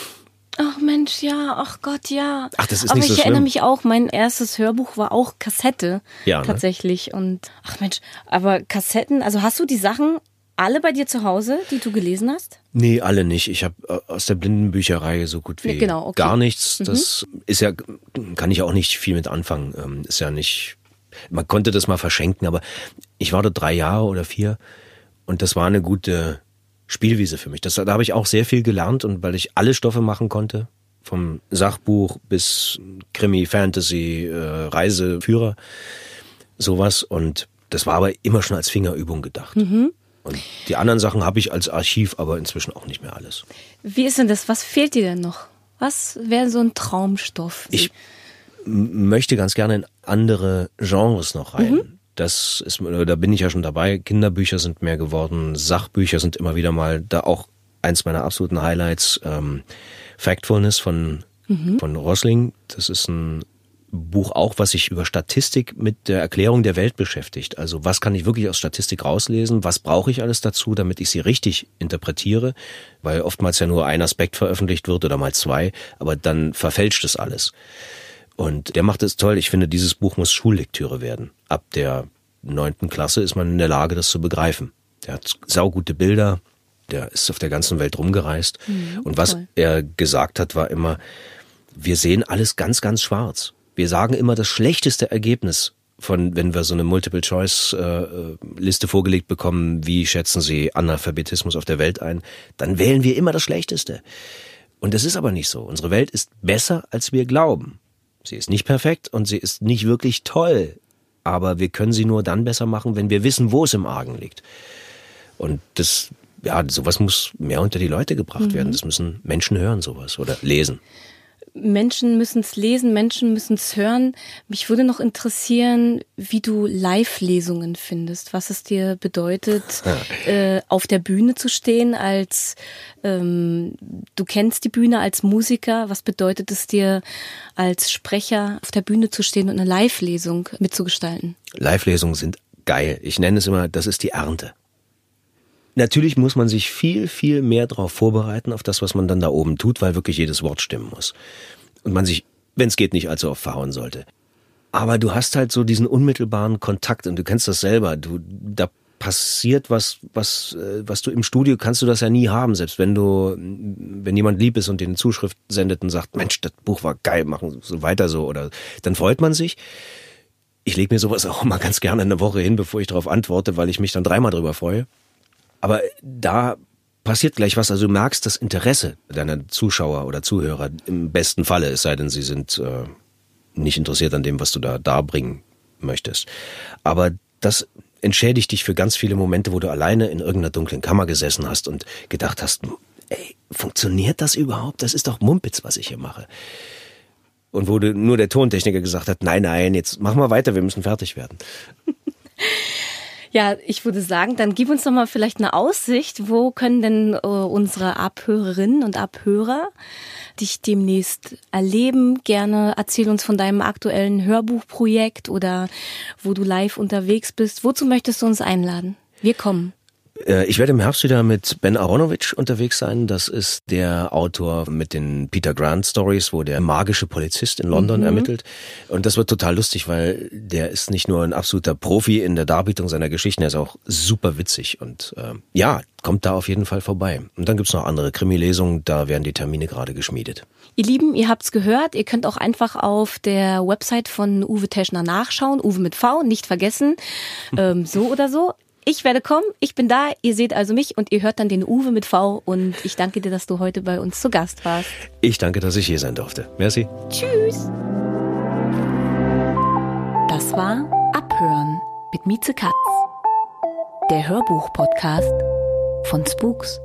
Ach 0.56 0.78
Mensch, 0.78 1.22
ja, 1.22 1.54
ach 1.56 1.80
Gott, 1.82 2.10
ja. 2.10 2.48
Ach, 2.56 2.66
das 2.66 2.84
ist 2.84 2.90
Aber 2.90 2.98
nicht 3.00 3.08
so 3.08 3.14
ich 3.14 3.20
erinnere 3.20 3.36
schlimm. 3.38 3.44
mich 3.44 3.62
auch, 3.62 3.84
mein 3.84 4.08
erstes 4.08 4.58
Hörbuch 4.58 4.96
war 4.96 5.12
auch 5.12 5.34
Kassette. 5.38 6.00
Ja, 6.24 6.40
ne? 6.40 6.46
Tatsächlich. 6.46 7.12
Und 7.12 7.50
ach 7.64 7.80
Mensch, 7.80 8.00
aber 8.26 8.60
Kassetten, 8.62 9.22
also 9.22 9.42
hast 9.42 9.58
du 9.58 9.64
die 9.66 9.76
Sachen 9.76 10.18
alle 10.56 10.80
bei 10.80 10.92
dir 10.92 11.06
zu 11.06 11.24
Hause, 11.24 11.58
die 11.70 11.78
du 11.80 11.90
gelesen 11.90 12.30
hast? 12.30 12.60
Nee, 12.72 13.00
alle 13.00 13.24
nicht. 13.24 13.48
Ich 13.48 13.64
habe 13.64 13.74
aus 14.06 14.26
der 14.26 14.36
Blindenbücherei 14.36 15.26
so 15.26 15.40
gut 15.40 15.64
wie 15.64 15.72
Ja, 15.72 15.78
genau, 15.78 16.06
okay. 16.06 16.22
gar 16.22 16.36
nichts. 16.36 16.78
Das 16.78 17.26
ist 17.46 17.60
ja, 17.60 17.72
kann 18.36 18.50
ich 18.52 18.62
auch 18.62 18.72
nicht 18.72 18.96
viel 18.96 19.16
mit 19.16 19.26
anfangen. 19.26 19.74
Ähm, 19.76 20.02
Ist 20.06 20.20
ja 20.20 20.30
nicht 20.30 20.76
man 21.30 21.46
konnte 21.46 21.70
das 21.70 21.86
mal 21.86 21.96
verschenken, 21.96 22.46
aber 22.46 22.60
ich 23.18 23.32
war 23.32 23.42
dort 23.42 23.60
drei 23.60 23.72
Jahre 23.72 24.04
oder 24.04 24.24
vier 24.24 24.58
und 25.26 25.42
das 25.42 25.56
war 25.56 25.66
eine 25.66 25.82
gute 25.82 26.40
Spielwiese 26.94 27.38
für 27.38 27.50
mich. 27.50 27.60
Das, 27.60 27.74
da 27.74 27.86
habe 27.86 28.02
ich 28.02 28.12
auch 28.12 28.26
sehr 28.26 28.44
viel 28.44 28.62
gelernt 28.62 29.04
und 29.04 29.22
weil 29.22 29.34
ich 29.34 29.50
alle 29.56 29.74
Stoffe 29.74 30.00
machen 30.00 30.28
konnte, 30.28 30.68
vom 31.02 31.40
Sachbuch 31.50 32.18
bis 32.28 32.78
Krimi, 33.12 33.46
Fantasy, 33.46 34.26
äh, 34.26 34.68
Reiseführer, 34.68 35.56
sowas. 36.56 37.02
Und 37.02 37.48
das 37.70 37.86
war 37.86 37.94
aber 37.94 38.12
immer 38.22 38.42
schon 38.42 38.56
als 38.56 38.70
Fingerübung 38.70 39.20
gedacht. 39.20 39.56
Mhm. 39.56 39.92
Und 40.22 40.38
die 40.68 40.76
anderen 40.76 41.00
Sachen 41.00 41.24
habe 41.24 41.38
ich 41.38 41.52
als 41.52 41.68
Archiv, 41.68 42.14
aber 42.18 42.38
inzwischen 42.38 42.72
auch 42.72 42.86
nicht 42.86 43.02
mehr 43.02 43.14
alles. 43.14 43.44
Wie 43.82 44.06
ist 44.06 44.16
denn 44.16 44.28
das? 44.28 44.48
Was 44.48 44.62
fehlt 44.62 44.94
dir 44.94 45.02
denn 45.02 45.20
noch? 45.20 45.48
Was 45.78 46.18
wäre 46.22 46.48
so 46.48 46.60
ein 46.60 46.72
Traumstoff? 46.72 47.68
Ich 47.70 47.90
möchte 48.64 49.36
ganz 49.36 49.54
gerne 49.54 49.74
in 49.74 49.86
andere 50.02 50.70
Genres 50.78 51.34
noch 51.34 51.54
rein. 51.54 51.74
Mhm. 51.74 51.93
Das 52.14 52.62
ist, 52.64 52.80
da 52.80 53.16
bin 53.16 53.32
ich 53.32 53.40
ja 53.40 53.50
schon 53.50 53.62
dabei. 53.62 53.98
Kinderbücher 53.98 54.58
sind 54.58 54.82
mehr 54.82 54.96
geworden, 54.96 55.56
Sachbücher 55.56 56.20
sind 56.20 56.36
immer 56.36 56.54
wieder 56.54 56.72
mal 56.72 57.00
da 57.00 57.20
auch 57.20 57.48
eins 57.82 58.04
meiner 58.04 58.24
absoluten 58.24 58.62
Highlights. 58.62 59.20
Ähm, 59.24 59.62
Factfulness 60.16 60.78
von, 60.78 61.24
mhm. 61.48 61.78
von 61.78 61.96
Rosling. 61.96 62.52
Das 62.68 62.88
ist 62.88 63.08
ein 63.08 63.42
Buch 63.94 64.32
auch, 64.32 64.54
was 64.56 64.72
sich 64.72 64.88
über 64.88 65.04
Statistik 65.06 65.76
mit 65.80 66.08
der 66.08 66.20
Erklärung 66.20 66.62
der 66.62 66.76
Welt 66.76 66.96
beschäftigt. 66.96 67.58
Also 67.58 67.84
was 67.84 68.00
kann 68.00 68.14
ich 68.14 68.24
wirklich 68.24 68.48
aus 68.48 68.58
Statistik 68.58 69.04
rauslesen? 69.04 69.62
Was 69.62 69.78
brauche 69.78 70.10
ich 70.10 70.22
alles 70.22 70.40
dazu, 70.40 70.74
damit 70.74 71.00
ich 71.00 71.10
sie 71.10 71.20
richtig 71.20 71.68
interpretiere? 71.78 72.54
Weil 73.02 73.20
oftmals 73.20 73.58
ja 73.60 73.66
nur 73.66 73.86
ein 73.86 74.02
Aspekt 74.02 74.36
veröffentlicht 74.36 74.88
wird 74.88 75.04
oder 75.04 75.16
mal 75.16 75.32
zwei, 75.32 75.72
aber 75.98 76.16
dann 76.16 76.54
verfälscht 76.54 77.04
es 77.04 77.16
alles. 77.16 77.52
Und 78.36 78.74
der 78.74 78.82
macht 78.82 79.02
es 79.02 79.16
toll. 79.16 79.38
Ich 79.38 79.50
finde, 79.50 79.68
dieses 79.68 79.94
Buch 79.94 80.16
muss 80.16 80.32
Schullektüre 80.32 81.00
werden. 81.00 81.30
Ab 81.48 81.64
der 81.74 82.08
neunten 82.42 82.88
Klasse 82.88 83.22
ist 83.22 83.36
man 83.36 83.52
in 83.52 83.58
der 83.58 83.68
Lage, 83.68 83.94
das 83.94 84.08
zu 84.08 84.20
begreifen. 84.20 84.72
Der 85.06 85.14
hat 85.14 85.38
saugute 85.46 85.94
Bilder, 85.94 86.40
der 86.90 87.12
ist 87.12 87.30
auf 87.30 87.38
der 87.38 87.48
ganzen 87.48 87.78
Welt 87.78 87.98
rumgereist. 87.98 88.58
Mhm, 88.66 89.00
und 89.04 89.16
was 89.16 89.32
toll. 89.32 89.48
er 89.54 89.82
gesagt 89.82 90.40
hat, 90.40 90.54
war 90.54 90.70
immer, 90.70 90.98
wir 91.74 91.96
sehen 91.96 92.22
alles 92.22 92.56
ganz, 92.56 92.80
ganz 92.80 93.02
schwarz. 93.02 93.52
Wir 93.74 93.88
sagen 93.88 94.14
immer 94.14 94.34
das 94.34 94.48
schlechteste 94.48 95.10
Ergebnis 95.10 95.72
von, 95.98 96.36
wenn 96.36 96.54
wir 96.54 96.64
so 96.64 96.74
eine 96.74 96.84
Multiple-Choice-Liste 96.84 98.88
vorgelegt 98.88 99.28
bekommen, 99.28 99.86
wie 99.86 100.06
schätzen 100.06 100.40
Sie 100.40 100.74
Analphabetismus 100.74 101.56
auf 101.56 101.64
der 101.64 101.78
Welt 101.78 102.02
ein, 102.02 102.22
dann 102.56 102.78
wählen 102.78 103.04
wir 103.04 103.16
immer 103.16 103.32
das 103.32 103.42
Schlechteste. 103.42 104.02
Und 104.80 104.92
das 104.92 105.04
ist 105.04 105.16
aber 105.16 105.32
nicht 105.32 105.48
so. 105.48 105.62
Unsere 105.62 105.90
Welt 105.90 106.10
ist 106.10 106.30
besser, 106.42 106.84
als 106.90 107.12
wir 107.12 107.26
glauben. 107.26 107.78
Sie 108.24 108.36
ist 108.36 108.50
nicht 108.50 108.64
perfekt 108.64 109.08
und 109.08 109.26
sie 109.26 109.36
ist 109.36 109.62
nicht 109.62 109.86
wirklich 109.86 110.24
toll. 110.24 110.78
Aber 111.22 111.58
wir 111.58 111.68
können 111.68 111.92
sie 111.92 112.04
nur 112.04 112.22
dann 112.22 112.44
besser 112.44 112.66
machen, 112.66 112.96
wenn 112.96 113.10
wir 113.10 113.22
wissen, 113.22 113.52
wo 113.52 113.64
es 113.64 113.74
im 113.74 113.86
Argen 113.86 114.18
liegt. 114.18 114.42
Und 115.38 115.60
das, 115.74 116.10
ja, 116.42 116.62
sowas 116.68 117.00
muss 117.00 117.32
mehr 117.38 117.60
unter 117.60 117.78
die 117.78 117.88
Leute 117.88 118.16
gebracht 118.16 118.46
mhm. 118.46 118.54
werden. 118.54 118.72
Das 118.72 118.84
müssen 118.84 119.20
Menschen 119.22 119.58
hören, 119.58 119.82
sowas 119.82 120.18
oder 120.18 120.36
lesen. 120.42 120.80
Menschen 121.54 122.18
müssen 122.18 122.40
es 122.40 122.56
lesen, 122.56 122.92
Menschen 122.92 123.32
müssen 123.32 123.54
es 123.54 123.76
hören. 123.76 124.16
Mich 124.48 124.68
würde 124.68 124.82
noch 124.82 124.98
interessieren, 124.98 126.00
wie 126.16 126.40
du 126.40 126.66
Live-Lesungen 126.66 127.76
findest, 127.76 128.32
was 128.32 128.50
es 128.50 128.64
dir 128.64 128.96
bedeutet, 128.96 129.62
äh, 130.26 130.60
auf 130.68 130.88
der 130.88 130.98
Bühne 130.98 131.36
zu 131.36 131.48
stehen 131.48 131.94
als 131.94 132.56
ähm, 133.04 133.76
du 134.16 134.24
kennst 134.24 134.64
die 134.64 134.68
Bühne 134.68 134.98
als 134.98 135.22
Musiker. 135.22 135.88
Was 135.88 136.02
bedeutet 136.02 136.50
es 136.50 136.66
dir 136.66 137.02
als 137.54 137.92
Sprecher 137.92 138.58
auf 138.62 138.72
der 138.72 138.82
Bühne 138.82 139.10
zu 139.10 139.22
stehen 139.22 139.48
und 139.48 139.60
eine 139.60 139.68
Live-Lesung 139.68 140.48
mitzugestalten? 140.58 141.36
Live-Lesungen 141.52 142.16
sind 142.16 142.38
geil. 142.64 142.98
Ich 143.00 143.20
nenne 143.20 143.38
es 143.38 143.46
immer, 143.46 143.68
das 143.68 143.86
ist 143.86 144.02
die 144.02 144.08
Ernte. 144.08 144.54
Natürlich 145.74 146.16
muss 146.16 146.36
man 146.36 146.48
sich 146.48 146.70
viel, 146.70 147.08
viel 147.08 147.42
mehr 147.42 147.66
darauf 147.66 147.92
vorbereiten, 147.92 148.52
auf 148.52 148.62
das, 148.62 148.80
was 148.80 148.94
man 148.94 149.08
dann 149.08 149.20
da 149.20 149.28
oben 149.28 149.58
tut, 149.58 149.82
weil 149.82 149.94
wirklich 149.94 150.18
jedes 150.18 150.42
Wort 150.42 150.60
stimmen 150.60 150.90
muss. 150.90 151.14
Und 151.82 151.92
man 151.92 152.06
sich, 152.06 152.24
wenn 152.54 152.68
es 152.68 152.76
geht, 152.76 152.92
nicht 152.92 153.08
allzu 153.08 153.30
oft 153.30 153.42
verhauen 153.42 153.72
sollte. 153.72 154.06
Aber 154.70 154.98
du 154.98 155.14
hast 155.14 155.36
halt 155.36 155.52
so 155.52 155.64
diesen 155.64 155.86
unmittelbaren 155.86 156.60
Kontakt 156.60 157.06
und 157.06 157.16
du 157.16 157.24
kennst 157.24 157.48
das 157.48 157.60
selber. 157.60 157.96
Du, 157.96 158.20
da 158.20 158.70
passiert 158.98 159.68
was, 159.70 159.98
was, 160.14 160.56
äh, 160.58 160.82
was 160.86 161.02
du 161.02 161.10
im 161.10 161.22
Studio 161.22 161.56
kannst 161.56 161.82
du 161.82 161.86
das 161.86 162.00
ja 162.00 162.08
nie 162.08 162.28
haben, 162.28 162.54
selbst 162.54 162.78
wenn 162.78 162.94
du, 162.94 163.36
wenn 163.36 164.16
jemand 164.16 164.40
lieb 164.40 164.56
ist 164.56 164.68
und 164.68 164.80
dir 164.80 164.86
eine 164.86 164.96
Zuschrift 164.96 165.36
sendet 165.48 165.82
und 165.82 165.90
sagt, 165.90 166.16
Mensch, 166.16 166.40
das 166.40 166.52
Buch 166.64 166.82
war 166.82 166.96
geil, 167.02 167.24
machen 167.24 167.58
so 167.60 167.82
weiter 167.82 168.08
so, 168.08 168.26
oder 168.26 168.50
dann 168.82 168.94
freut 168.94 169.20
man 169.20 169.34
sich. 169.34 169.56
Ich 170.64 170.76
lege 170.76 170.94
mir 170.94 170.98
sowas 170.98 171.26
auch 171.26 171.44
mal 171.44 171.58
ganz 171.58 171.80
gerne 171.80 172.02
eine 172.02 172.18
Woche 172.18 172.40
hin, 172.40 172.56
bevor 172.56 172.80
ich 172.80 172.86
darauf 172.86 173.06
antworte, 173.06 173.56
weil 173.56 173.68
ich 173.68 173.78
mich 173.78 173.92
dann 173.92 174.04
dreimal 174.04 174.30
drüber 174.30 174.54
freue. 174.54 174.86
Aber 175.64 175.80
da 176.02 176.58
passiert 177.04 177.36
gleich 177.36 177.56
was. 177.56 177.70
Also 177.70 177.86
du 177.86 177.92
merkst 177.94 178.26
das 178.26 178.36
Interesse 178.36 178.98
deiner 179.08 179.48
Zuschauer 179.48 180.04
oder 180.04 180.20
Zuhörer 180.20 180.68
im 180.84 181.10
besten 181.10 181.46
Falle, 181.46 181.68
es 181.68 181.80
sei 181.80 181.96
denn, 181.96 182.10
sie 182.10 182.20
sind 182.20 182.58
äh, 182.58 182.84
nicht 183.54 183.78
interessiert 183.78 184.12
an 184.12 184.22
dem, 184.22 184.38
was 184.38 184.52
du 184.52 184.58
da 184.58 184.76
darbringen 184.76 185.42
möchtest. 185.78 186.26
Aber 186.82 187.12
das 187.40 187.66
entschädigt 188.02 188.52
dich 188.52 188.62
für 188.62 188.74
ganz 188.74 188.94
viele 188.94 189.14
Momente, 189.14 189.52
wo 189.52 189.58
du 189.58 189.70
alleine 189.70 190.08
in 190.08 190.18
irgendeiner 190.18 190.50
dunklen 190.50 190.82
Kammer 190.82 191.06
gesessen 191.06 191.48
hast 191.48 191.66
und 191.66 191.86
gedacht 192.10 192.42
hast, 192.42 192.60
ey, 193.08 193.34
funktioniert 193.50 194.20
das 194.20 194.34
überhaupt? 194.34 194.82
Das 194.82 194.92
ist 194.92 195.06
doch 195.06 195.20
Mumpitz, 195.20 195.64
was 195.64 195.78
ich 195.78 195.88
hier 195.88 195.96
mache. 195.96 196.28
Und 197.52 197.68
wo 197.68 197.78
nur 197.78 198.18
der 198.18 198.28
Tontechniker 198.28 198.82
gesagt 198.82 199.08
hat, 199.08 199.22
nein, 199.22 199.44
nein, 199.44 199.72
jetzt 199.72 199.98
mach 199.98 200.14
mal 200.14 200.28
weiter, 200.28 200.54
wir 200.54 200.60
müssen 200.60 200.82
fertig 200.82 201.16
werden. 201.16 201.38
Ja, 203.34 203.56
ich 203.66 203.84
würde 203.84 204.00
sagen, 204.00 204.36
dann 204.36 204.54
gib 204.54 204.70
uns 204.70 204.84
doch 204.84 204.92
mal 204.92 205.08
vielleicht 205.08 205.38
eine 205.38 205.54
Aussicht. 205.54 206.28
Wo 206.28 206.52
können 206.52 206.82
denn 206.82 207.14
äh, 207.14 207.26
unsere 207.26 207.96
Abhörerinnen 207.96 208.84
und 208.84 208.96
Abhörer 208.96 209.70
dich 210.40 210.60
demnächst 210.60 211.36
erleben? 211.50 212.22
Gerne 212.22 212.74
erzähl 212.76 213.08
uns 213.08 213.24
von 213.24 213.36
deinem 213.36 213.60
aktuellen 213.60 214.24
Hörbuchprojekt 214.24 215.28
oder 215.28 215.66
wo 216.22 216.32
du 216.32 216.44
live 216.44 216.78
unterwegs 216.78 217.32
bist. 217.32 217.64
Wozu 217.64 217.86
möchtest 217.86 218.22
du 218.22 218.26
uns 218.26 218.40
einladen? 218.40 218.96
Wir 219.20 219.34
kommen. 219.34 219.72
Äh, 220.26 220.46
ich 220.46 220.58
werde 220.58 220.72
im 220.72 220.80
Herbst 220.80 221.02
wieder 221.04 221.22
mit 221.22 221.60
Ben 221.60 221.76
Aronovich 221.76 222.36
unterwegs 222.36 222.78
sein. 222.78 223.06
Das 223.06 223.28
ist 223.28 223.62
der 223.70 224.12
Autor 224.12 224.70
mit 224.70 224.92
den 224.92 225.28
Peter 225.28 225.54
Grant 225.54 225.86
Stories, 225.86 226.32
wo 226.32 226.42
der 226.42 226.60
magische 226.60 227.06
Polizist 227.06 227.60
in 227.60 227.68
London 227.68 228.00
mhm. 228.00 228.06
ermittelt. 228.06 228.44
Und 228.88 229.06
das 229.06 229.16
wird 229.16 229.28
total 229.28 229.56
lustig, 229.56 229.88
weil 229.88 230.28
der 230.32 230.70
ist 230.70 230.90
nicht 230.90 231.08
nur 231.08 231.22
ein 231.22 231.32
absoluter 231.32 231.74
Profi 231.74 232.22
in 232.22 232.36
der 232.36 232.44
Darbietung 232.44 232.88
seiner 232.88 233.08
Geschichten, 233.08 233.42
er 233.42 233.48
ist 233.48 233.56
auch 233.56 233.76
super 233.84 234.38
witzig. 234.38 234.80
Und 234.80 235.14
äh, 235.16 235.34
ja, 235.52 235.80
kommt 236.02 236.26
da 236.26 236.32
auf 236.32 236.48
jeden 236.48 236.66
Fall 236.66 236.80
vorbei. 236.80 237.22
Und 237.36 237.48
dann 237.48 237.56
gibt's 237.56 237.72
noch 237.72 237.84
andere 237.84 238.12
Krimi-Lesungen, 238.12 238.84
da 238.84 239.08
werden 239.08 239.24
die 239.24 239.32
Termine 239.32 239.66
gerade 239.66 239.94
geschmiedet. 239.94 240.46
Ihr 240.76 240.84
Lieben, 240.84 241.14
ihr 241.14 241.28
habt's 241.28 241.52
gehört, 241.52 241.94
ihr 241.94 242.04
könnt 242.04 242.26
auch 242.26 242.36
einfach 242.36 242.76
auf 242.76 243.18
der 243.18 243.66
Website 243.66 244.08
von 244.08 244.44
Uwe 244.44 244.68
Teschner 244.68 245.02
nachschauen. 245.02 245.60
Uwe 245.60 245.78
mit 245.80 245.94
V, 245.94 246.22
nicht 246.22 246.46
vergessen. 246.46 246.96
Ähm, 247.56 247.86
so 247.86 248.08
oder 248.08 248.28
so. 248.28 248.54
Ich 248.86 249.02
werde 249.02 249.22
kommen, 249.22 249.46
ich 249.60 249.74
bin 249.74 249.88
da, 249.88 250.10
ihr 250.20 250.34
seht 250.34 250.52
also 250.52 250.74
mich 250.74 250.98
und 250.98 251.10
ihr 251.10 251.22
hört 251.22 251.38
dann 251.38 251.48
den 251.48 251.64
Uwe 251.64 251.90
mit 251.90 252.04
V 252.04 252.42
und 252.44 252.74
ich 252.84 252.96
danke 252.96 253.22
dir, 253.22 253.30
dass 253.30 253.46
du 253.46 253.58
heute 253.58 253.80
bei 253.80 253.98
uns 253.98 254.20
zu 254.20 254.28
Gast 254.28 254.64
warst. 254.66 254.88
Ich 255.22 255.38
danke, 255.38 255.60
dass 255.60 255.76
ich 255.76 255.86
hier 255.86 255.98
sein 255.98 256.14
durfte. 256.14 256.50
Merci. 256.58 256.86
Tschüss. 257.08 257.70
Das 260.28 260.52
war 260.52 260.90
Abhören 261.14 261.80
mit 262.12 262.26
Mieze 262.26 262.52
Katz, 262.52 262.72
der 264.10 264.28
Hörbuch-Podcast 264.28 265.32
von 266.04 266.26
Spooks. 266.26 266.78